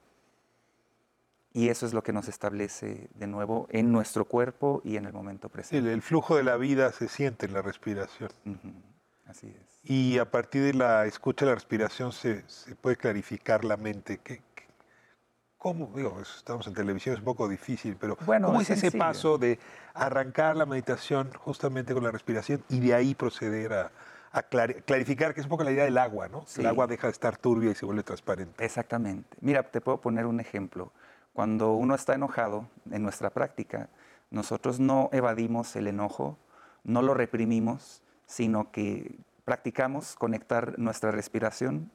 Y 1.53 1.69
eso 1.69 1.85
es 1.85 1.93
lo 1.93 2.03
que 2.03 2.13
nos 2.13 2.27
establece 2.27 3.09
de 3.15 3.27
nuevo 3.27 3.67
en 3.71 3.91
nuestro 3.91 4.25
cuerpo 4.25 4.81
y 4.83 4.97
en 4.97 5.05
el 5.05 5.13
momento 5.13 5.49
presente. 5.49 5.77
El, 5.87 5.87
el 5.93 6.01
flujo 6.01 6.35
de 6.35 6.43
la 6.43 6.57
vida 6.57 6.91
se 6.91 7.07
siente 7.07 7.45
en 7.47 7.53
la 7.53 7.61
respiración. 7.61 8.29
Así 9.25 9.47
es. 9.47 9.79
Y 9.89 10.17
a 10.19 10.29
partir 10.29 10.63
de 10.63 10.73
la 10.73 11.05
escucha 11.05 11.45
de 11.45 11.51
la 11.51 11.55
respiración 11.55 12.11
se, 12.11 12.47
se 12.47 12.75
puede 12.75 12.95
clarificar 12.97 13.63
la 13.65 13.77
mente. 13.77 14.19
¿Qué, 14.23 14.41
qué- 14.53 14.67
cómo? 15.57 15.91
Digo, 15.95 16.19
estamos 16.21 16.67
en 16.67 16.73
televisión, 16.73 17.13
es 17.13 17.19
un 17.19 17.25
poco 17.25 17.47
difícil, 17.47 17.95
pero 17.99 18.17
Bueno, 18.25 18.47
¿cómo 18.47 18.61
es 18.61 18.69
es 18.69 18.83
ese 18.83 18.97
paso 18.97 19.37
de 19.37 19.57
arrancar 19.93 20.55
la 20.57 20.65
meditación 20.65 21.31
justamente 21.33 21.93
con 21.93 22.03
la 22.03 22.11
respiración 22.11 22.63
y 22.69 22.79
de 22.81 22.93
ahí 22.93 23.15
proceder 23.15 23.73
a, 23.73 23.91
a 24.31 24.47
clari- 24.49 24.83
clarificar, 24.83 25.33
que 25.33 25.39
es 25.39 25.45
un 25.45 25.49
poco 25.49 25.63
la 25.63 25.71
idea 25.71 25.85
del 25.85 25.97
agua, 25.97 26.27
¿no? 26.27 26.43
Sí. 26.45 26.61
El 26.61 26.67
agua 26.67 26.85
deja 26.85 27.07
de 27.07 27.11
estar 27.13 27.37
turbia 27.37 27.71
y 27.71 27.75
se 27.75 27.85
vuelve 27.85 28.03
transparente. 28.03 28.63
Exactamente. 28.63 29.37
Mira, 29.41 29.63
te 29.63 29.81
puedo 29.81 29.99
poner 29.99 30.25
un 30.25 30.39
ejemplo. 30.39 30.91
Cuando 31.37 31.73
uno 31.73 31.93
está 31.93 32.15
enojado 32.15 32.67
en 32.89 33.03
nuestra 33.03 33.29
práctica, 33.29 33.89
nosotros 34.31 34.79
no 34.79 35.11
evadimos 35.13 35.75
el 35.75 35.85
enojo, 35.85 36.35
no 36.83 37.03
lo 37.03 37.13
reprimimos, 37.13 38.01
sino 38.25 38.71
que 38.71 39.19
practicamos 39.45 40.15
conectar 40.15 40.79
nuestra 40.79 41.11
respiración. 41.11 41.91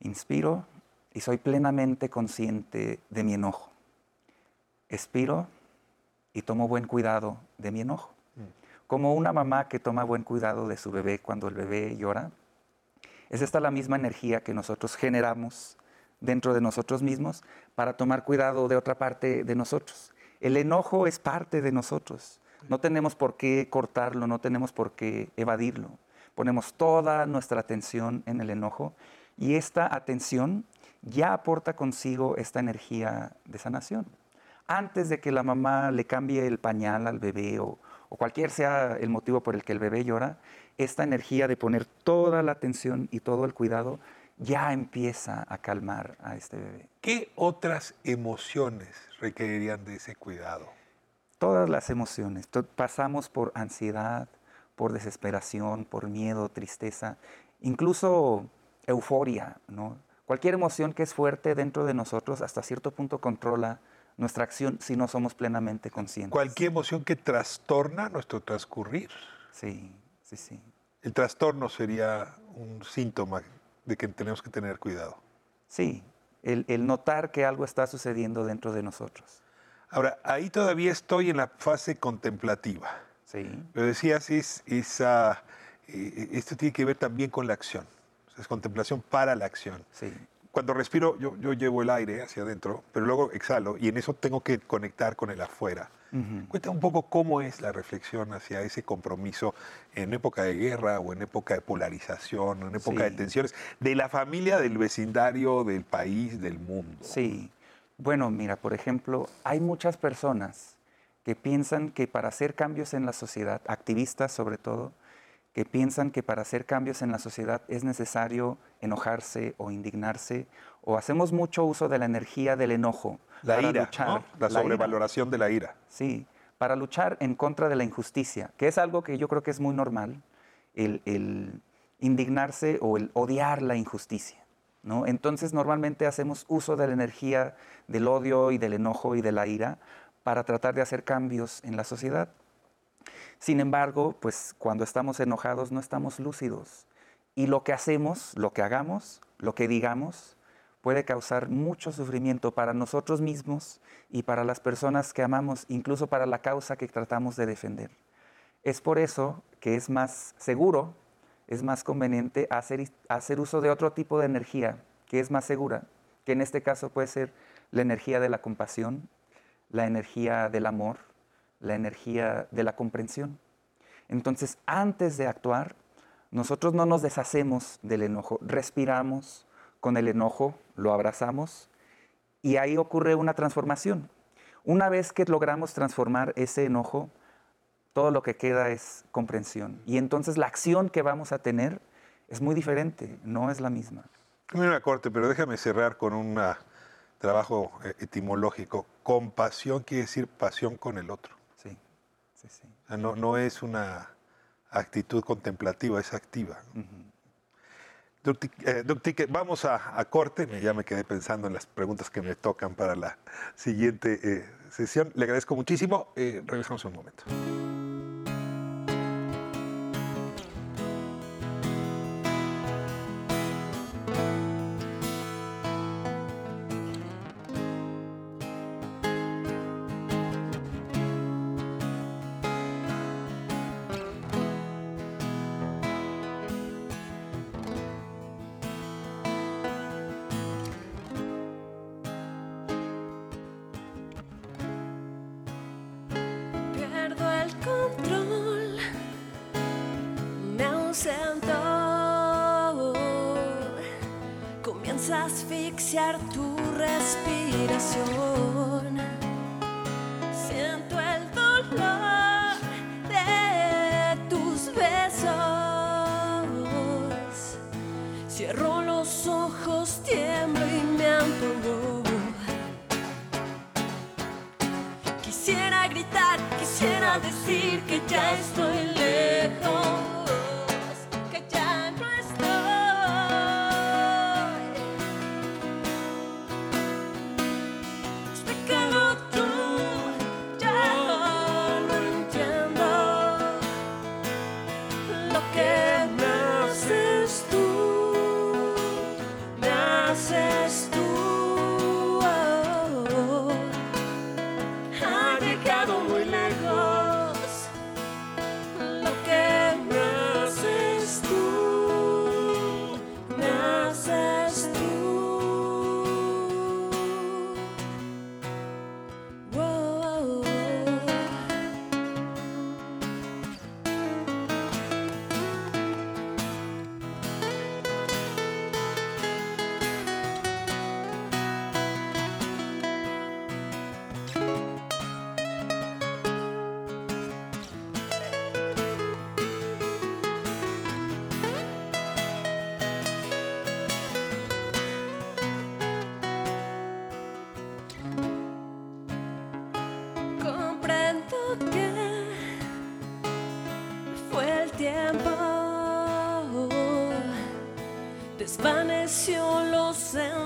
Inspiro 0.00 0.64
y 1.12 1.20
soy 1.20 1.36
plenamente 1.36 2.08
consciente 2.08 2.98
de 3.10 3.22
mi 3.22 3.34
enojo. 3.34 3.70
Expiro 4.88 5.46
y 6.32 6.40
tomo 6.40 6.68
buen 6.68 6.86
cuidado 6.86 7.36
de 7.58 7.72
mi 7.72 7.82
enojo. 7.82 8.14
Como 8.86 9.12
una 9.12 9.34
mamá 9.34 9.68
que 9.68 9.80
toma 9.80 10.02
buen 10.02 10.22
cuidado 10.22 10.66
de 10.66 10.78
su 10.78 10.90
bebé 10.90 11.18
cuando 11.18 11.46
el 11.48 11.54
bebé 11.54 11.94
llora, 11.98 12.30
es 13.28 13.42
esta 13.42 13.60
la 13.60 13.70
misma 13.70 13.96
energía 13.96 14.42
que 14.42 14.54
nosotros 14.54 14.96
generamos 14.96 15.76
dentro 16.20 16.54
de 16.54 16.60
nosotros 16.60 17.02
mismos 17.02 17.42
para 17.74 17.96
tomar 17.96 18.24
cuidado 18.24 18.68
de 18.68 18.76
otra 18.76 18.98
parte 18.98 19.44
de 19.44 19.54
nosotros. 19.54 20.12
El 20.40 20.56
enojo 20.56 21.06
es 21.06 21.18
parte 21.18 21.62
de 21.62 21.72
nosotros. 21.72 22.40
No 22.68 22.80
tenemos 22.80 23.14
por 23.14 23.36
qué 23.36 23.68
cortarlo, 23.70 24.26
no 24.26 24.40
tenemos 24.40 24.72
por 24.72 24.92
qué 24.92 25.30
evadirlo. 25.36 25.90
Ponemos 26.34 26.74
toda 26.74 27.26
nuestra 27.26 27.60
atención 27.60 28.22
en 28.26 28.40
el 28.40 28.50
enojo 28.50 28.94
y 29.38 29.54
esta 29.54 29.94
atención 29.94 30.64
ya 31.02 31.32
aporta 31.32 31.76
consigo 31.76 32.36
esta 32.36 32.60
energía 32.60 33.32
de 33.44 33.58
sanación. 33.58 34.06
Antes 34.66 35.08
de 35.08 35.20
que 35.20 35.30
la 35.30 35.44
mamá 35.44 35.92
le 35.92 36.04
cambie 36.04 36.46
el 36.46 36.58
pañal 36.58 37.06
al 37.06 37.20
bebé 37.20 37.60
o, 37.60 37.78
o 38.08 38.16
cualquier 38.16 38.50
sea 38.50 38.96
el 38.98 39.10
motivo 39.10 39.42
por 39.42 39.54
el 39.54 39.62
que 39.62 39.72
el 39.72 39.78
bebé 39.78 40.04
llora, 40.04 40.38
esta 40.76 41.04
energía 41.04 41.46
de 41.48 41.56
poner 41.56 41.84
toda 41.84 42.42
la 42.42 42.52
atención 42.52 43.08
y 43.12 43.20
todo 43.20 43.44
el 43.44 43.54
cuidado 43.54 44.00
ya 44.38 44.72
empieza 44.72 45.44
a 45.48 45.58
calmar 45.58 46.16
a 46.20 46.36
este 46.36 46.56
bebé. 46.56 46.88
¿Qué 47.00 47.32
otras 47.36 47.94
emociones 48.04 48.96
requerirían 49.20 49.84
de 49.84 49.96
ese 49.96 50.14
cuidado? 50.14 50.68
Todas 51.38 51.68
las 51.68 51.90
emociones. 51.90 52.48
Pasamos 52.76 53.28
por 53.28 53.52
ansiedad, 53.54 54.28
por 54.74 54.92
desesperación, 54.92 55.84
por 55.84 56.08
miedo, 56.08 56.48
tristeza, 56.48 57.16
incluso 57.60 58.48
euforia. 58.86 59.58
¿no? 59.68 59.98
Cualquier 60.26 60.54
emoción 60.54 60.92
que 60.92 61.02
es 61.02 61.14
fuerte 61.14 61.54
dentro 61.54 61.84
de 61.84 61.94
nosotros 61.94 62.42
hasta 62.42 62.62
cierto 62.62 62.90
punto 62.90 63.20
controla 63.20 63.80
nuestra 64.16 64.44
acción 64.44 64.78
si 64.80 64.96
no 64.96 65.08
somos 65.08 65.34
plenamente 65.34 65.90
conscientes. 65.90 66.32
Cualquier 66.32 66.70
emoción 66.70 67.04
que 67.04 67.16
trastorna 67.16 68.08
nuestro 68.08 68.40
transcurrir. 68.40 69.10
Sí, 69.52 69.94
sí, 70.22 70.36
sí. 70.36 70.60
El 71.02 71.12
trastorno 71.12 71.68
sería 71.68 72.34
un 72.54 72.82
síntoma 72.82 73.42
de 73.86 73.96
que 73.96 74.08
tenemos 74.08 74.42
que 74.42 74.50
tener 74.50 74.78
cuidado. 74.78 75.16
Sí, 75.68 76.04
el, 76.42 76.64
el 76.68 76.86
notar 76.86 77.30
que 77.30 77.44
algo 77.44 77.64
está 77.64 77.86
sucediendo 77.86 78.44
dentro 78.44 78.72
de 78.72 78.82
nosotros. 78.82 79.42
Ahora, 79.88 80.18
ahí 80.24 80.50
todavía 80.50 80.92
estoy 80.92 81.30
en 81.30 81.38
la 81.38 81.48
fase 81.48 81.96
contemplativa. 81.96 82.88
Sí. 83.24 83.48
Lo 83.72 83.82
decías, 83.82 84.30
es, 84.30 84.62
esa, 84.66 85.42
eh, 85.88 86.28
esto 86.32 86.56
tiene 86.56 86.72
que 86.72 86.84
ver 86.84 86.96
también 86.96 87.30
con 87.30 87.46
la 87.46 87.54
acción. 87.54 87.86
O 88.26 88.30
sea, 88.30 88.42
es 88.42 88.48
contemplación 88.48 89.00
para 89.02 89.34
la 89.34 89.46
acción. 89.46 89.84
Sí. 89.92 90.12
Cuando 90.50 90.74
respiro, 90.74 91.18
yo, 91.18 91.36
yo 91.36 91.52
llevo 91.52 91.82
el 91.82 91.90
aire 91.90 92.22
hacia 92.22 92.42
adentro, 92.42 92.82
pero 92.92 93.06
luego 93.06 93.30
exhalo 93.32 93.76
y 93.78 93.88
en 93.88 93.98
eso 93.98 94.14
tengo 94.14 94.40
que 94.42 94.58
conectar 94.58 95.14
con 95.14 95.30
el 95.30 95.40
afuera. 95.40 95.90
Ujú. 96.12 96.46
Cuenta 96.48 96.70
un 96.70 96.80
poco 96.80 97.02
cómo 97.02 97.40
es 97.40 97.60
la 97.60 97.72
reflexión 97.72 98.32
hacia 98.32 98.60
ese 98.62 98.82
compromiso 98.82 99.54
en 99.94 100.14
época 100.14 100.42
de 100.44 100.54
guerra 100.54 101.00
o 101.00 101.12
en 101.12 101.22
época 101.22 101.54
de 101.54 101.60
polarización, 101.60 102.62
o 102.62 102.68
en 102.68 102.76
época 102.76 103.04
de 103.04 103.10
tensiones, 103.10 103.54
de 103.80 103.94
la 103.94 104.08
familia, 104.08 104.58
del 104.58 104.78
vecindario, 104.78 105.64
del 105.64 105.84
país, 105.84 106.40
del 106.40 106.58
mundo. 106.58 106.98
Sí. 107.00 107.50
Bueno, 107.98 108.30
mira, 108.30 108.56
por 108.56 108.74
ejemplo, 108.74 109.28
hay 109.42 109.58
muchas 109.60 109.96
personas 109.96 110.76
que 111.24 111.34
piensan 111.34 111.90
que 111.90 112.06
para 112.06 112.28
hacer 112.28 112.54
cambios 112.54 112.94
en 112.94 113.04
la 113.06 113.12
sociedad, 113.12 113.60
activistas 113.66 114.30
sobre 114.30 114.58
todo, 114.58 114.92
que 115.54 115.64
piensan 115.64 116.10
que 116.10 116.22
para 116.22 116.42
hacer 116.42 116.66
cambios 116.66 117.00
en 117.00 117.10
la 117.10 117.18
sociedad 117.18 117.62
es 117.68 117.82
necesario 117.82 118.58
enojarse 118.82 119.54
o 119.56 119.70
indignarse, 119.70 120.46
o 120.82 120.98
hacemos 120.98 121.32
mucho 121.32 121.64
uso 121.64 121.88
de 121.88 121.98
la 121.98 122.04
energía 122.04 122.56
del 122.56 122.72
enojo. 122.72 123.18
La 123.42 123.56
para 123.56 123.68
ira, 123.68 123.84
luchar, 123.84 124.08
¿no? 124.08 124.24
la 124.38 124.50
ira. 124.50 124.60
sobrevaloración 124.60 125.30
de 125.30 125.38
la 125.38 125.50
ira. 125.50 125.74
Sí, 125.88 126.26
para 126.58 126.76
luchar 126.76 127.16
en 127.20 127.34
contra 127.34 127.68
de 127.68 127.76
la 127.76 127.84
injusticia, 127.84 128.50
que 128.56 128.68
es 128.68 128.78
algo 128.78 129.02
que 129.02 129.18
yo 129.18 129.28
creo 129.28 129.42
que 129.42 129.50
es 129.50 129.60
muy 129.60 129.74
normal, 129.74 130.22
el, 130.74 131.02
el 131.04 131.60
indignarse 132.00 132.78
o 132.80 132.96
el 132.96 133.10
odiar 133.14 133.62
la 133.62 133.76
injusticia. 133.76 134.44
¿no? 134.82 135.06
Entonces 135.06 135.52
normalmente 135.52 136.06
hacemos 136.06 136.44
uso 136.48 136.76
de 136.76 136.86
la 136.86 136.92
energía 136.92 137.56
del 137.88 138.06
odio 138.08 138.52
y 138.52 138.58
del 138.58 138.74
enojo 138.74 139.16
y 139.16 139.20
de 139.20 139.32
la 139.32 139.46
ira 139.46 139.78
para 140.22 140.44
tratar 140.44 140.74
de 140.74 140.82
hacer 140.82 141.04
cambios 141.04 141.62
en 141.64 141.76
la 141.76 141.84
sociedad. 141.84 142.28
Sin 143.38 143.60
embargo, 143.60 144.16
pues 144.20 144.54
cuando 144.58 144.84
estamos 144.84 145.20
enojados 145.20 145.72
no 145.72 145.80
estamos 145.80 146.20
lúcidos. 146.20 146.86
Y 147.34 147.48
lo 147.48 147.64
que 147.64 147.72
hacemos, 147.72 148.32
lo 148.36 148.52
que 148.52 148.62
hagamos, 148.62 149.20
lo 149.38 149.54
que 149.54 149.68
digamos, 149.68 150.35
puede 150.86 151.04
causar 151.04 151.48
mucho 151.48 151.90
sufrimiento 151.90 152.52
para 152.52 152.72
nosotros 152.72 153.20
mismos 153.20 153.80
y 154.08 154.22
para 154.22 154.44
las 154.44 154.60
personas 154.60 155.12
que 155.12 155.24
amamos, 155.24 155.64
incluso 155.66 156.06
para 156.06 156.26
la 156.26 156.42
causa 156.42 156.76
que 156.76 156.86
tratamos 156.86 157.34
de 157.34 157.44
defender. 157.44 157.90
Es 158.62 158.80
por 158.80 159.00
eso 159.00 159.42
que 159.58 159.74
es 159.74 159.90
más 159.90 160.36
seguro, 160.38 160.94
es 161.48 161.64
más 161.64 161.82
conveniente 161.82 162.46
hacer, 162.50 162.88
hacer 163.08 163.40
uso 163.40 163.60
de 163.60 163.70
otro 163.70 163.94
tipo 163.94 164.20
de 164.20 164.26
energía 164.26 164.80
que 165.06 165.18
es 165.18 165.32
más 165.32 165.44
segura, 165.44 165.88
que 166.24 166.30
en 166.30 166.40
este 166.40 166.62
caso 166.62 166.88
puede 166.88 167.08
ser 167.08 167.32
la 167.72 167.82
energía 167.82 168.20
de 168.20 168.28
la 168.28 168.38
compasión, 168.38 169.08
la 169.70 169.86
energía 169.86 170.48
del 170.50 170.66
amor, 170.66 170.98
la 171.58 171.74
energía 171.74 172.46
de 172.52 172.62
la 172.62 172.76
comprensión. 172.76 173.40
Entonces, 174.06 174.56
antes 174.66 175.16
de 175.16 175.26
actuar, 175.26 175.74
nosotros 176.30 176.74
no 176.74 176.86
nos 176.86 177.02
deshacemos 177.02 177.80
del 177.82 178.02
enojo, 178.02 178.38
respiramos 178.40 179.45
con 179.86 179.96
el 179.96 180.08
enojo, 180.08 180.58
lo 180.74 180.92
abrazamos 180.92 181.68
y 182.42 182.56
ahí 182.56 182.76
ocurre 182.76 183.14
una 183.14 183.34
transformación. 183.34 184.10
Una 184.64 184.88
vez 184.88 185.12
que 185.12 185.24
logramos 185.26 185.74
transformar 185.74 186.32
ese 186.34 186.64
enojo, 186.64 187.08
todo 187.92 188.10
lo 188.10 188.20
que 188.20 188.36
queda 188.36 188.70
es 188.70 189.04
comprensión. 189.12 189.80
Y 189.86 189.98
entonces 189.98 190.38
la 190.38 190.46
acción 190.46 190.90
que 190.90 191.02
vamos 191.02 191.30
a 191.30 191.38
tener 191.38 191.80
es 192.26 192.40
muy 192.40 192.56
diferente, 192.56 193.16
no 193.22 193.48
es 193.48 193.60
la 193.60 193.70
misma. 193.70 194.02
Mira, 194.54 194.80
corte, 194.80 195.08
pero 195.08 195.28
déjame 195.28 195.56
cerrar 195.56 195.98
con 195.98 196.14
un 196.14 196.36
trabajo 197.18 197.70
eh, 197.84 197.94
etimológico. 198.00 198.86
Compasión 199.04 199.84
quiere 199.84 200.02
decir 200.02 200.26
pasión 200.26 200.76
con 200.76 200.98
el 200.98 201.10
otro. 201.10 201.36
Sí, 201.62 201.78
sí, 202.34 202.48
sí. 202.48 202.66
O 202.86 202.88
sea, 202.88 202.96
no, 202.96 203.14
no 203.14 203.36
es 203.36 203.62
una 203.62 204.10
actitud 204.68 205.22
contemplativa, 205.22 206.00
es 206.00 206.12
activa. 206.12 206.58
Eh, 206.74 206.84
doctor 208.32 209.00
Tique, 209.00 209.26
vamos 209.26 209.64
a, 209.64 210.04
corte. 210.10 210.48
Ya 210.60 210.74
me 210.74 210.84
quedé 210.84 211.04
pensando 211.04 211.46
en 211.46 211.54
las 211.54 211.66
preguntas 211.66 212.10
que 212.10 212.22
me 212.22 212.34
tocan 212.34 212.74
para 212.74 212.96
la 212.96 213.18
siguiente 213.54 214.20
eh, 214.22 214.44
sesión. 214.70 215.12
Le 215.14 215.24
agradezco 215.24 215.54
muchísimo. 215.54 216.12
Eh, 216.16 216.42
regresamos 216.46 216.84
un 216.84 216.92
momento. 216.92 217.24
sound 360.06 360.45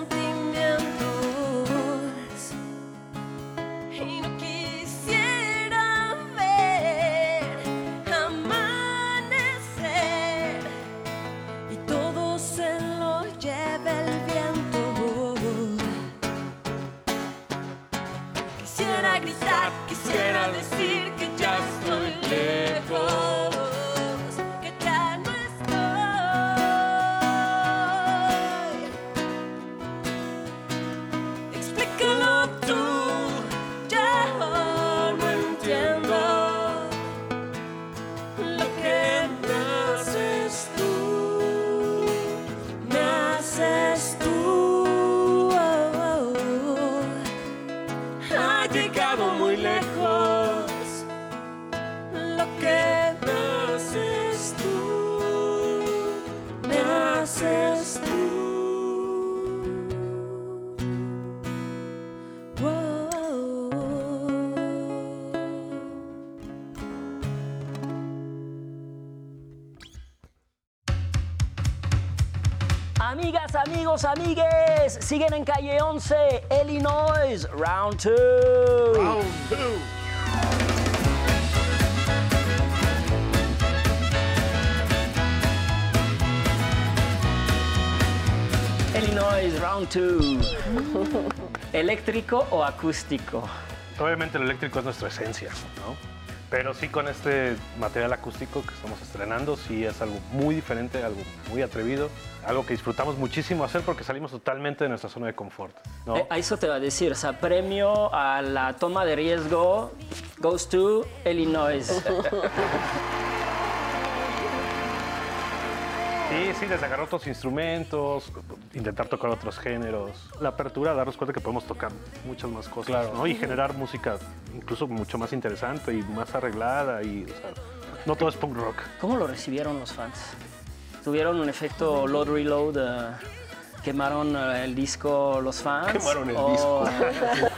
amigues, 74.05 74.99
siguen 75.01 75.35
en 75.35 75.45
calle 75.45 75.81
11, 75.81 76.15
Illinois, 76.63 77.49
round 77.53 78.01
2. 78.01 78.97
Round 78.97 79.25
2. 79.51 79.59
Illinois, 89.03 89.61
round 89.61 89.89
2. 89.89 90.57
¿Eléctrico 91.73 92.47
o 92.51 92.65
acústico? 92.65 93.43
Obviamente 93.99 94.39
el 94.39 94.45
eléctrico 94.45 94.79
es 94.79 94.85
nuestra 94.85 95.09
esencia, 95.09 95.51
¿no? 95.77 95.97
Pero 96.49 96.75
sí 96.75 96.89
con 96.89 97.07
este 97.07 97.57
material 97.79 98.13
acústico 98.13 98.63
que 98.63 98.75
estamos 98.75 99.01
estrenando, 99.03 99.57
sí 99.57 99.85
es 99.85 100.01
algo 100.01 100.19
muy 100.33 100.55
diferente, 100.55 101.03
algo 101.05 101.21
muy 101.51 101.63
atrevido 101.63 102.11
algo 102.47 102.65
que 102.65 102.75
disfrutamos 102.75 103.17
muchísimo 103.17 103.65
hacer 103.65 103.83
porque 103.83 104.05
salimos 104.05 104.31
totalmente 104.31 104.85
de 104.85 104.89
nuestra 104.89 105.11
zona 105.11 105.27
de 105.27 105.35
confort. 105.35 105.77
¿no? 106.07 106.17
Eh, 106.17 106.27
a 106.29 106.39
eso 106.39 106.57
te 106.57 106.69
va 106.69 106.77
a 106.77 106.81
decir, 106.81 107.13
o 107.13 107.15
sea, 107.15 107.39
premio 107.39 108.13
a 108.15 108.43
la 108.43 108.75
toma 108.75 109.05
de 109.05 109.17
riesgo 109.17 109.93
goes 110.39 110.69
to 110.69 111.07
Illinois. 111.25 112.03
Sí, 116.31 116.53
sí, 116.61 116.67
desde 116.67 116.87
agarrar 116.87 117.07
otros 117.07 117.27
instrumentos, 117.27 118.33
intentar 118.73 119.09
tocar 119.09 119.31
otros 119.31 119.59
géneros. 119.59 120.31
La 120.41 120.51
apertura, 120.51 120.95
darnos 120.95 121.17
cuenta 121.17 121.33
que 121.33 121.41
podemos 121.41 121.65
tocar 121.65 121.91
muchas 122.25 122.49
más 122.49 122.69
cosas, 122.69 123.13
¿no? 123.13 123.27
Y 123.27 123.35
generar 123.35 123.75
música 123.75 124.17
incluso 124.55 124.87
mucho 124.87 125.19
más 125.19 125.33
interesante 125.33 125.93
y 125.93 126.03
más 126.03 126.33
arreglada 126.33 127.03
y, 127.03 127.25
o 127.25 127.27
sea, 127.27 127.51
no 128.07 128.15
todo 128.15 128.29
es 128.29 128.37
punk 128.37 128.57
rock. 128.57 128.77
¿Cómo 129.01 129.17
lo 129.17 129.27
recibieron 129.27 129.81
los 129.81 129.93
fans? 129.93 130.37
¿Tuvieron 131.05 131.41
un 131.41 131.49
efecto 131.49 132.07
load 132.07 132.29
reload? 132.29 132.77
eh, 132.79 133.15
¿Quemaron 133.83 134.37
eh, 134.37 134.65
el 134.65 134.75
disco 134.75 135.41
los 135.43 135.57
fans? 135.63 135.93
Quemaron 135.93 136.29
el 136.31 136.37
¿O- 136.37 136.51
disco. 136.51 136.85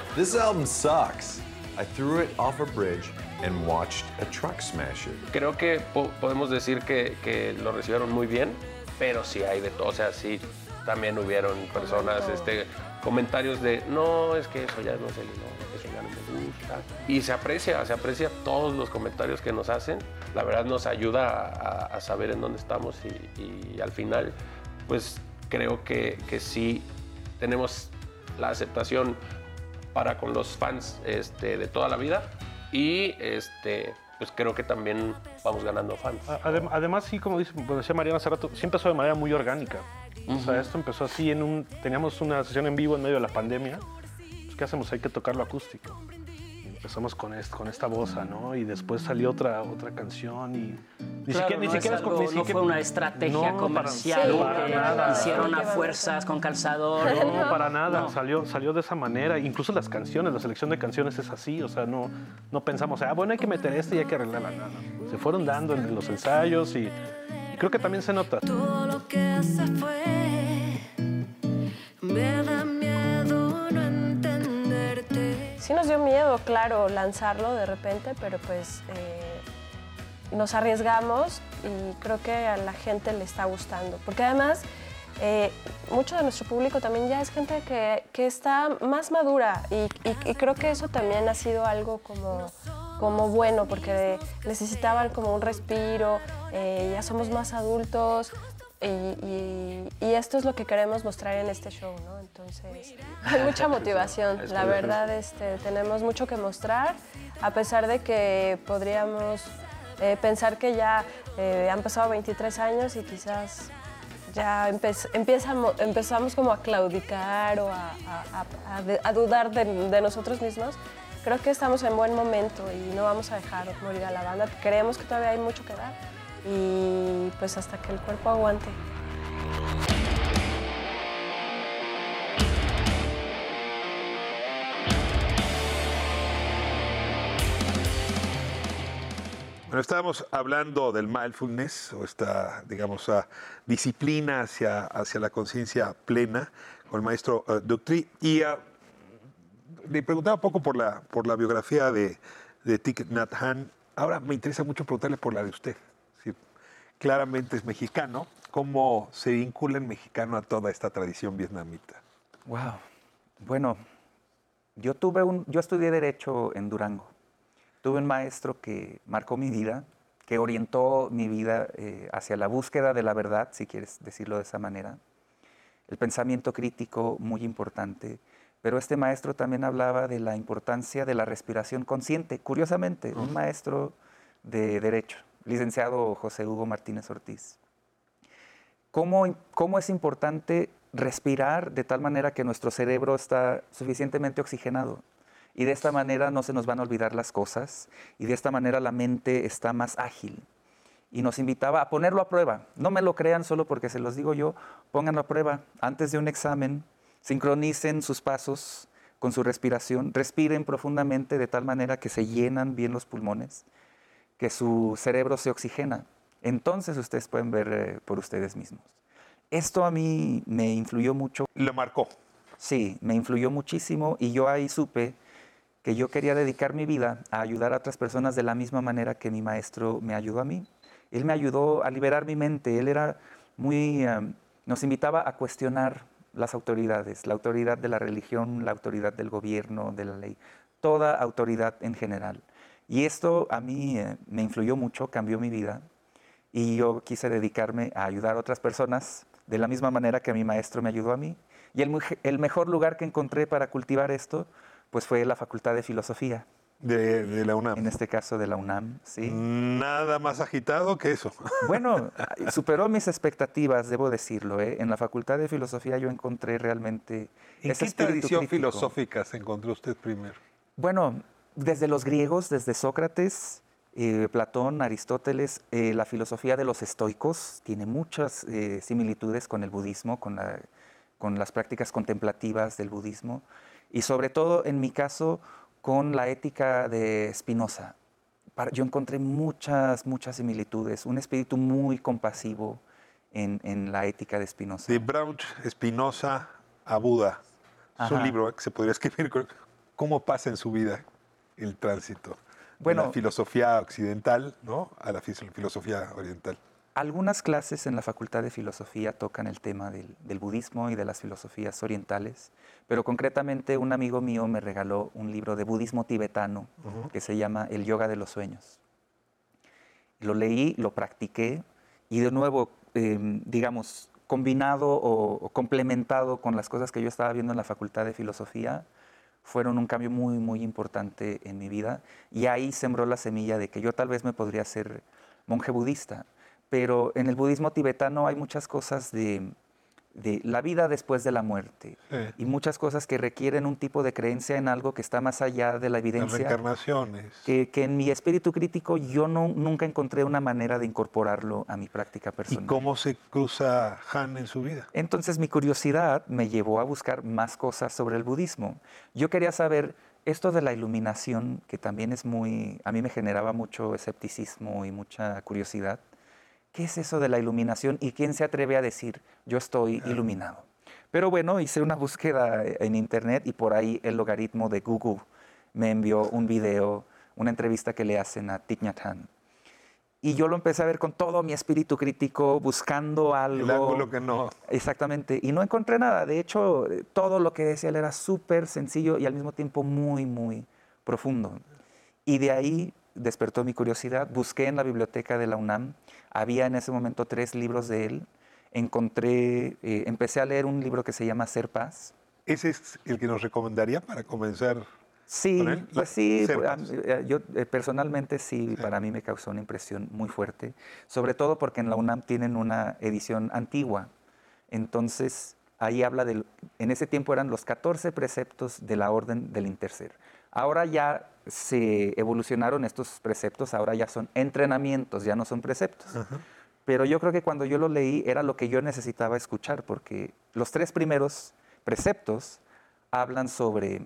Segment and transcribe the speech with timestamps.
[0.16, 1.40] this album sucks.
[1.78, 3.10] I threw it off a bridge
[3.42, 5.14] and watched a truck smash it.
[5.32, 8.52] Creo que po- podemos decir que, que lo recibieron muy bien,
[8.98, 9.88] pero sí hay de todo.
[9.88, 10.38] O sea, sí,
[10.86, 12.66] también hubieron personas, este,
[13.02, 15.71] comentarios de, no, es que eso ya no es el no,
[16.32, 16.80] gusta.
[17.08, 19.98] Y se aprecia, se aprecia todos los comentarios que nos hacen.
[20.34, 24.32] La verdad nos ayuda a, a saber en dónde estamos y, y al final,
[24.88, 26.82] pues creo que, que sí
[27.38, 27.90] tenemos
[28.38, 29.16] la aceptación
[29.92, 32.22] para con los fans este, de toda la vida
[32.72, 35.14] y este, pues creo que también
[35.44, 36.20] vamos ganando fans.
[36.42, 39.78] Además, sí, como dice, como decía Mariana hace rato, sí empezó de manera muy orgánica.
[40.28, 41.64] O sea, esto empezó así en un...
[41.82, 43.80] Teníamos una sesión en vivo en medio de la pandemia.
[44.44, 44.92] Pues, ¿qué hacemos?
[44.92, 46.00] Hay que tocarlo acústico.
[46.82, 48.56] Empezamos con, est- con esta bosa, ¿no?
[48.56, 50.58] Y después salió otra, otra canción y...
[50.58, 53.32] Ni Claro, siquiera, ni no, siquiera es con- algo- ni no siquiera- fue una estrategia
[53.32, 55.12] No, para- comercial para que nada.
[55.12, 57.04] hicieron a fuerzas con calzador.
[57.24, 58.00] No, para nada.
[58.00, 58.08] No.
[58.10, 59.38] Salió, salió de esa manera.
[59.38, 61.62] Incluso las canciones, la selección de canciones es así.
[61.62, 62.10] O sea, no,
[62.50, 64.50] no pensamos, ah, bueno, hay que meter este y hay que arreglarla.
[64.50, 64.68] Nada.
[65.08, 68.40] Se fueron dando en los ensayos y, y creo que también se nota.
[68.40, 70.02] Todo lo que se fue
[72.00, 72.42] me
[75.62, 79.40] Sí nos dio miedo, claro, lanzarlo de repente, pero pues eh,
[80.32, 83.96] nos arriesgamos y creo que a la gente le está gustando.
[84.04, 84.62] Porque además,
[85.20, 85.52] eh,
[85.92, 89.86] mucho de nuestro público también ya es gente que, que está más madura y,
[90.34, 92.50] creo que eso también ha sido algo como,
[92.98, 96.18] como bueno, porque necesitaban como un respiro,
[96.52, 98.32] eh, ya somos más adultos.
[98.82, 98.86] Y,
[99.26, 102.18] y- y esto es lo que queremos mostrar en este show, ¿no?
[102.18, 102.64] Entonces,
[103.24, 104.40] hay mucha motivación.
[104.52, 106.96] La verdad, este, tenemos mucho que mostrar,
[107.40, 109.42] a pesar de que podríamos
[110.00, 111.04] eh, pensar que ya
[111.38, 113.70] eh, han pasado 23 años y quizás
[114.34, 118.24] ya empe- empiezamos, empezamos como a claudicar o a, a-
[118.72, 120.74] a- a de- a dudar de, de nosotros mismos.
[121.22, 124.46] Creo que estamos en buen momento y no vamos a dejar morir a la banda.
[124.60, 125.92] Creemos que todavía hay mucho que dar
[126.44, 128.66] y pues hasta que el cuerpo aguante.
[139.72, 143.26] Bueno, estábamos hablando del mindfulness o esta, digamos, ah,
[143.64, 146.52] disciplina hacia, hacia la conciencia plena
[146.90, 148.06] con el maestro Dutry.
[148.20, 148.58] Y ah,
[149.88, 152.18] le preguntaba un poco por la, por la biografía de,
[152.64, 153.70] de Thich Nhat Hanh.
[153.96, 155.76] Ahora me interesa mucho preguntarle por la de usted.
[157.02, 158.28] Claramente es mexicano.
[158.52, 162.00] ¿Cómo se vincula el mexicano a toda esta tradición vietnamita?
[162.46, 162.74] Wow.
[163.40, 163.76] Bueno,
[164.76, 167.08] yo tuve un, yo estudié derecho en Durango.
[167.80, 169.82] Tuve un maestro que marcó mi vida,
[170.26, 174.42] que orientó mi vida eh, hacia la búsqueda de la verdad, si quieres decirlo de
[174.42, 174.96] esa manera.
[175.88, 178.20] El pensamiento crítico muy importante,
[178.60, 182.38] pero este maestro también hablaba de la importancia de la respiración consciente.
[182.38, 183.92] Curiosamente, un maestro
[184.44, 187.58] de derecho, licenciado José Hugo Martínez Ortiz.
[188.90, 195.02] ¿Cómo, cómo es importante respirar de tal manera que nuestro cerebro está suficientemente oxigenado?
[195.54, 197.88] Y de esta manera no se nos van a olvidar las cosas
[198.18, 200.42] y de esta manera la mente está más ágil.
[201.10, 202.66] Y nos invitaba a ponerlo a prueba.
[202.74, 204.54] No me lo crean solo porque se los digo yo,
[204.92, 205.60] pónganlo a prueba.
[205.80, 206.84] Antes de un examen,
[207.20, 208.88] sincronicen sus pasos
[209.18, 213.64] con su respiración, respiren profundamente de tal manera que se llenan bien los pulmones,
[214.42, 216.04] que su cerebro se oxigena.
[216.42, 218.82] Entonces ustedes pueden ver eh, por ustedes mismos.
[219.52, 221.44] Esto a mí me influyó mucho.
[221.54, 222.08] ¿Lo marcó?
[222.56, 225.14] Sí, me influyó muchísimo y yo ahí supe
[225.84, 229.14] que yo quería dedicar mi vida a ayudar a otras personas de la misma manera
[229.14, 230.66] que mi maestro me ayudó a mí.
[231.12, 232.80] Él me ayudó a liberar mi mente.
[232.80, 233.20] Él era
[233.56, 234.04] muy,
[234.66, 239.92] nos invitaba a cuestionar las autoridades, la autoridad de la religión, la autoridad del gobierno,
[239.92, 240.36] de la ley,
[240.80, 242.42] toda autoridad en general.
[242.92, 245.80] Y esto a mí eh, me influyó mucho, cambió mi vida
[246.52, 250.44] y yo quise dedicarme a ayudar a otras personas de la misma manera que mi
[250.44, 251.34] maestro me ayudó a mí.
[251.72, 254.46] Y el, mejor lugar que encontré para cultivar esto,
[254.90, 256.44] pues fue la Facultad de Filosofía.
[256.80, 257.78] De, de la UNAM.
[257.78, 259.30] En este caso de la UNAM, sí.
[259.32, 261.32] Nada más agitado que eso.
[261.68, 262.10] Bueno,
[262.50, 264.60] superó mis expectativas, debo decirlo.
[264.60, 264.76] ¿eh?
[264.80, 267.30] En la Facultad de Filosofía yo encontré realmente
[267.62, 268.70] ¿En ese qué tradición crítico.
[268.70, 270.34] filosófica se encontró usted primero?
[270.76, 271.22] Bueno,
[271.54, 273.62] desde los griegos, desde Sócrates,
[273.94, 279.70] eh, Platón, Aristóteles, eh, la filosofía de los estoicos tiene muchas eh, similitudes con el
[279.70, 280.60] budismo, con, la-
[281.18, 283.42] con las prácticas contemplativas del budismo
[283.90, 285.40] y sobre todo en mi caso
[285.82, 287.94] con la ética de Spinoza.
[288.54, 292.78] Para- Yo encontré muchas, muchas similitudes, un espíritu muy compasivo
[293.32, 294.90] en, en la ética de Spinoza.
[294.92, 296.48] De Brauch Espinosa
[296.84, 297.40] a Buda.
[297.98, 298.24] Es un Ajá.
[298.26, 299.30] libro que se podría escribir.
[299.96, 301.04] ¿Cómo pasa en su vida
[301.56, 302.36] el tránsito de
[302.78, 303.04] Bueno.
[303.04, 304.90] la filosofía occidental ¿no?
[305.00, 306.56] a la filosofía oriental?
[306.94, 311.06] Algunas clases en la Facultad de Filosofía tocan el tema del, del budismo y de
[311.06, 312.50] las filosofías orientales,
[312.86, 316.66] pero concretamente un amigo mío me regaló un libro de budismo tibetano
[317.10, 318.78] que se llama El Yoga de los Sueños.
[320.20, 321.62] Lo leí, lo practiqué
[322.10, 327.32] y de nuevo, eh, digamos, combinado o, o complementado con las cosas que yo estaba
[327.32, 328.84] viendo en la Facultad de Filosofía,
[329.42, 332.02] fueron un cambio muy, muy importante en mi vida.
[332.30, 335.02] Y ahí sembró la semilla de que yo tal vez me podría ser
[335.46, 336.26] monje budista.
[336.70, 339.52] Pero en el budismo tibetano hay muchas cosas de,
[340.14, 342.16] de la vida después de la muerte Sí.
[342.38, 345.78] y muchas cosas que requieren un tipo de creencia en algo que está más allá
[345.78, 347.32] de la Las evidencia reencarnaciones.
[347.44, 351.76] que, que en mi espíritu crítico yo no, nunca encontré una manera de incorporarlo a
[351.76, 352.66] mi práctica ¿Y personal.
[352.66, 354.86] cómo se cruza Han en su vida?
[354.92, 358.80] Entonces mi curiosidad me llevó a buscar más cosas sobre el budismo.
[359.14, 359.94] Yo quería saber
[360.24, 364.92] esto de la iluminación, que también es muy, a mí me generaba mucho escepticismo y
[364.92, 365.98] mucha curiosidad.
[366.72, 370.64] ¿Qué es eso de la iluminación y quién se atreve a decir yo estoy iluminado?
[371.10, 375.20] Pero bueno, hice una búsqueda en internet y por ahí el logaritmo de Google
[375.74, 377.04] me envió un video,
[377.36, 379.28] una entrevista que le hacen a Thich Nhat Hanh.
[380.22, 383.64] Y yo lo empecé a ver con todo mi espíritu crítico, buscando algo.
[383.64, 384.48] El ángulo que no.
[384.70, 385.38] Exactamente.
[385.42, 386.24] Y no encontré nada.
[386.24, 389.82] De hecho, eh, todo lo que decía él era súper sencillo y al mismo tiempo
[389.82, 390.64] muy, muy
[391.02, 391.58] profundo.
[392.24, 394.28] Y de ahí despertó mi curiosidad.
[394.32, 395.94] Busqué en la biblioteca de la UNAM.
[396.30, 398.26] Había en ese momento tres libros de él.
[398.72, 402.14] Encontré, eh, empecé a leer un libro que se llama Ser Paz.
[402.46, 404.84] ¿Ese es el que nos recomendaría para comenzar
[405.26, 405.88] Sí, con él?
[405.94, 410.74] pues sí, eh, yo eh, personalmente sí, para mí me causó una impresión muy fuerte,
[411.06, 414.08] sobre todo porque en la UNAM tienen una edición antigua,
[414.70, 416.44] entonces ahí habla del,
[416.78, 420.12] en ese tiempo eran los 14 preceptos de la orden del intercer.
[420.52, 426.06] Ahora ya se evolucionaron estos preceptos, ahora ya son entrenamientos, ya no son preceptos.
[426.84, 430.32] Pero yo creo que cuando yo lo leí era lo que yo necesitaba escuchar, porque
[430.52, 432.60] los tres primeros preceptos
[433.10, 434.02] hablan sobre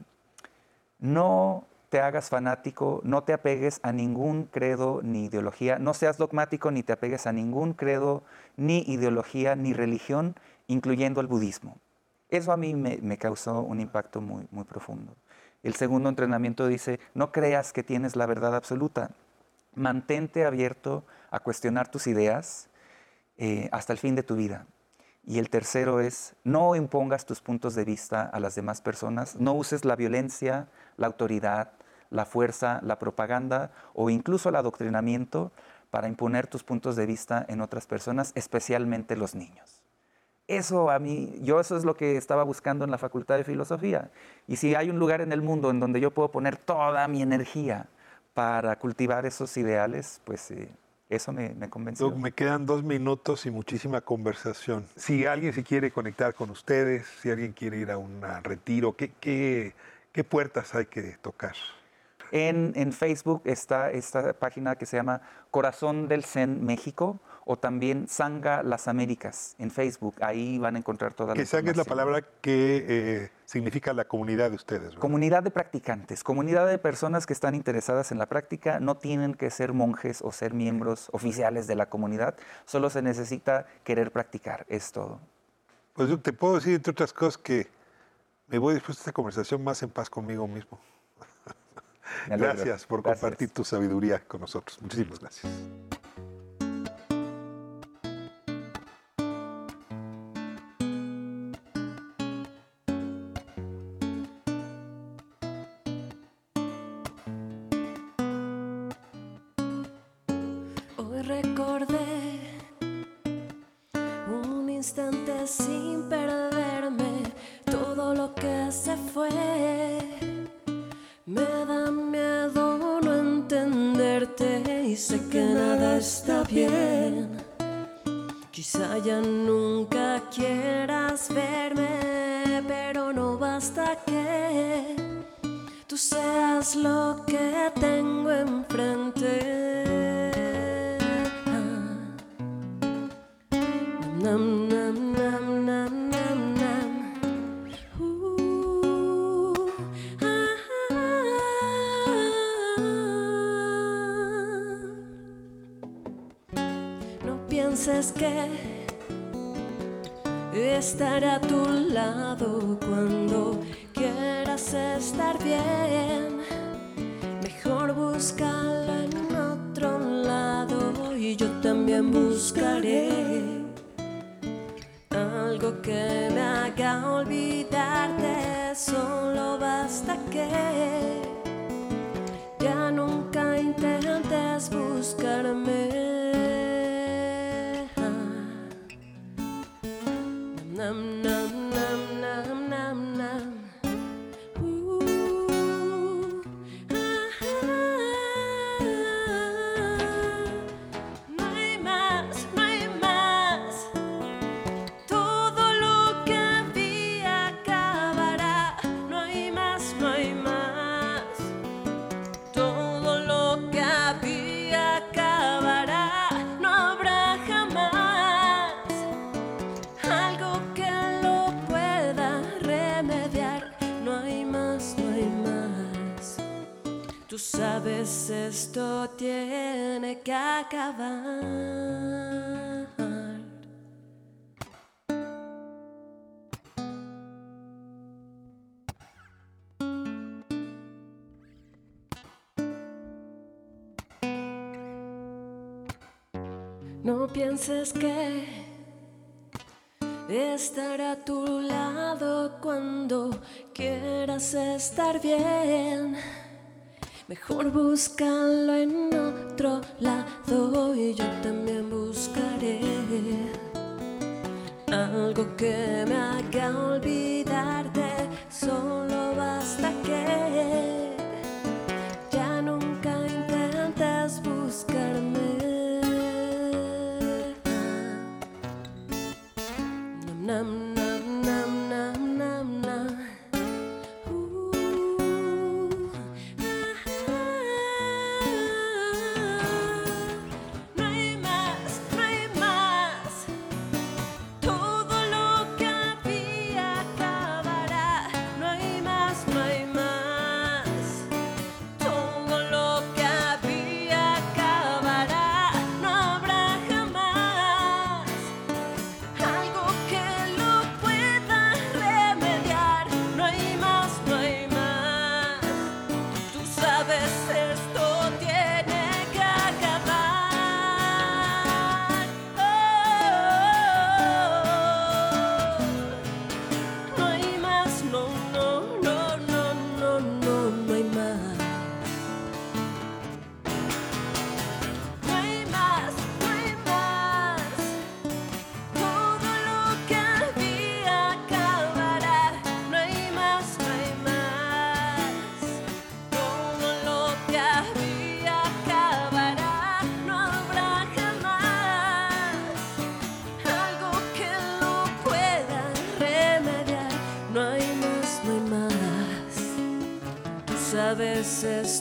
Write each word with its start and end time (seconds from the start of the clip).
no 0.99 1.67
te 1.89 2.01
hagas 2.01 2.31
fanático, 2.31 3.01
no 3.05 3.23
te 3.23 3.33
apegues 3.33 3.81
a 3.83 3.93
ningún 3.93 4.45
credo 4.45 5.01
ni 5.03 5.27
ideología, 5.27 5.79
no 5.79 5.95
seas 5.95 6.19
dogmático 6.19 6.71
ni 6.71 6.83
te 6.83 6.93
apegues 6.93 7.27
a 7.27 7.33
ningún 7.33 7.75
credo, 7.75 8.23
ni 8.57 8.81
ideología, 8.81 9.57
ni 9.57 9.73
religión, 9.73 10.37
incluyendo 10.67 11.21
el 11.21 11.27
budismo. 11.27 11.79
Eso 12.29 12.53
a 12.53 12.57
mí 12.57 12.75
me, 12.75 12.99
me 13.03 13.19
causó 13.19 13.61
un 13.61 13.81
impacto 13.81 14.21
muy, 14.21 14.47
muy 14.51 14.65
profundo. 14.65 15.15
El 15.67 15.75
segundo 15.75 16.09
entrenamiento 16.09 16.69
dice, 16.69 17.01
no 17.13 17.33
creas 17.33 17.73
que 17.73 17.83
tienes 17.83 18.15
la 18.15 18.27
verdad 18.27 18.55
absoluta, 18.55 19.11
mantente 19.75 20.45
abierto 20.45 21.05
a 21.33 21.41
cuestionar 21.41 21.91
tus 21.91 22.07
ideas 22.07 22.69
eh, 23.37 23.69
hasta 23.73 23.93
el 23.93 23.99
fin 23.99 24.15
de 24.15 24.23
tu 24.23 24.37
vida. 24.37 24.67
Y 25.25 25.41
el 25.41 25.51
tercero 25.51 25.99
es, 25.99 26.37
no 26.45 26.77
impongas 26.77 27.27
tus 27.27 27.41
puntos 27.41 27.75
de 27.75 27.85
vista 27.85 28.23
a 28.23 28.39
las 28.39 28.55
demás 28.55 28.81
personas, 28.81 29.41
no 29.41 29.55
uses 29.55 29.85
la 29.85 29.97
violencia, 29.97 30.69
la 30.97 31.09
autoridad, 31.09 31.73
la 32.11 32.27
fuerza, 32.27 32.79
la 32.85 33.01
propaganda 33.01 33.73
o 33.93 34.09
incluso 34.09 34.51
el 34.51 34.55
adoctrinamiento 34.55 35.51
para 35.91 36.07
imponer 36.07 36.47
tus 36.47 36.63
puntos 36.63 36.95
de 36.95 37.07
vista 37.07 37.45
en 37.49 37.61
otras 37.61 37.89
personas, 37.89 38.31
especialmente 38.37 39.17
los 39.17 39.35
niños. 39.35 39.83
Eso 40.49 40.91
a 40.91 40.99
mí, 41.01 41.39
yo 41.43 41.59
eso 41.59 41.77
es 41.77 41.85
lo 41.85 41.97
que 41.97 42.17
estaba 42.17 42.45
buscando 42.45 42.85
en 42.85 42.91
la 42.93 42.99
Facultad 42.99 43.37
de 43.37 43.45
Filosofía. 43.45 44.11
Y 44.47 44.57
si 44.57 44.77
hay 44.77 44.91
un 44.91 44.99
lugar 44.99 45.21
en 45.21 45.33
el 45.33 45.43
mundo 45.43 45.71
en 45.71 45.81
donde 45.81 46.01
yo 46.01 46.13
puedo 46.13 46.31
poner 46.31 46.57
toda 46.57 47.09
mi 47.09 47.21
energía 47.21 47.87
para 48.33 48.79
cultivar 48.79 49.27
esos 49.27 49.57
ideales, 49.57 50.21
pues 50.25 50.53
eh, 50.53 50.69
eso 51.09 51.33
me, 51.33 51.55
me 51.55 51.69
convenció. 51.69 52.11
Doc, 52.11 52.19
me 52.19 52.31
quedan 52.31 52.65
dos 52.65 52.85
minutos 52.85 53.45
y 53.47 53.51
muchísima 53.51 54.01
conversación. 54.01 54.87
Si 54.95 55.27
alguien 55.27 55.53
se 55.53 55.65
quiere 55.65 55.91
conectar 55.91 56.35
con 56.35 56.51
ustedes, 56.51 57.07
si 57.21 57.31
alguien 57.31 57.53
quiere 57.53 57.79
ir 57.79 57.91
a 57.91 57.99
un 57.99 58.23
retiro, 58.45 58.95
¿qué, 58.95 59.13
qué, 59.19 59.75
qué 60.13 60.23
puertas 60.23 60.77
hay 60.77 60.87
que 60.87 61.17
tocar? 61.23 61.55
En, 62.31 62.73
en 62.77 62.93
Facebook 62.93 63.43
está 63.45 63.91
esta 63.91 64.33
página 64.33 64.77
que 64.77 64.87
se 64.87 64.97
llama 64.97 65.23
Corazón 65.51 66.09
del 66.09 66.25
Zen 66.25 66.65
México 66.65 67.21
o 67.49 67.57
también 67.57 68.09
Sanga 68.09 68.65
Las 68.65 68.89
Américas 68.89 69.55
en 69.59 69.71
Facebook. 69.71 70.17
Ahí 70.21 70.59
van 70.59 70.75
a 70.75 70.79
encontrar 70.81 71.15
toda 71.15 71.29
la 71.29 71.35
Que 71.41 71.47
Sangha 71.47 71.71
es 71.71 71.77
la 71.77 71.85
palabra 71.85 72.23
que 72.41 72.85
eh, 72.89 73.31
significa 73.45 73.93
la 73.93 74.05
comunidad 74.05 74.51
de 74.51 74.57
ustedes. 74.57 74.83
¿verdad? 74.83 74.99
Comunidad 74.99 75.45
de 75.45 75.53
practicantes, 75.53 76.25
comunidad 76.25 76.67
de 76.67 76.79
personas 76.79 77.25
que 77.25 77.33
están 77.33 77.55
interesadas 77.55 78.11
en 78.11 78.19
la 78.19 78.27
práctica, 78.27 78.81
no 78.81 78.97
tienen 78.97 79.35
que 79.35 79.51
ser 79.51 79.73
monjes 79.73 80.23
o 80.23 80.33
ser 80.33 80.55
miembros 80.55 81.09
oficiales 81.13 81.69
de 81.69 81.77
la 81.77 81.89
comunidad, 81.89 82.37
solo 82.65 82.91
se 82.91 83.01
necesita 83.01 83.67
querer 83.85 84.11
practicar, 84.11 84.67
es 84.69 84.91
todo. 84.91 85.21
Pues 85.93 86.09
yo 86.09 86.19
te 86.19 86.33
puedo 86.33 86.57
decir, 86.57 86.75
entre 86.75 86.91
otras 86.91 87.13
cosas, 87.13 87.39
que 87.39 87.69
me 88.49 88.59
voy 88.59 88.75
después 88.75 88.99
de 88.99 89.03
esta 89.03 89.13
conversación 89.13 89.63
más 89.63 89.81
en 89.85 89.91
paz 89.91 90.11
conmigo 90.11 90.49
mismo. 90.49 90.81
Gracias 92.27 92.87
por 92.87 93.03
Gracias. 93.03 93.21
compartir 93.21 93.51
tu 93.51 93.63
sabiduría 93.63 94.21
con 94.27 94.41
nosotros. 94.41 94.83
Muchísimas 94.83 95.21
gracias. 95.21 95.53
yo 171.37 171.51
también 171.61 172.11
buscaré 172.11 173.11
algo 175.11 175.83
que 175.83 176.31
me 176.35 176.41
haga 176.41 177.13
olvidarte. 177.13 178.75
Solo 178.75 179.59
basta 179.59 180.17
que 180.31 180.49
ya 182.59 182.91
nunca 182.91 183.59
intentes 183.59 184.71
buscarme. 184.71 185.66
esto 227.89 229.09
tiene 229.11 230.21
que 230.21 230.33
acabar. 230.33 231.77
No 247.05 247.29
pienses 247.29 247.93
que 247.93 248.47
estar 250.29 251.01
a 251.01 251.25
tu 251.25 251.61
lado 251.61 252.59
cuando 252.61 253.31
quieras 253.73 254.55
estar 254.55 255.21
bien 255.21 256.17
Mejor 257.29 257.73
búscalo 257.73 258.73
en 258.77 259.13
otro 259.13 259.81
lado 259.99 260.95
y 260.95 261.13
yo 261.13 261.25
también 261.43 261.91
buscaré 261.91 262.79
algo 264.93 265.57
que 265.57 266.05
me 266.07 266.15
haga 266.15 266.71
olvidarte. 266.87 268.29
Solo 268.49 269.35
says 361.57 361.96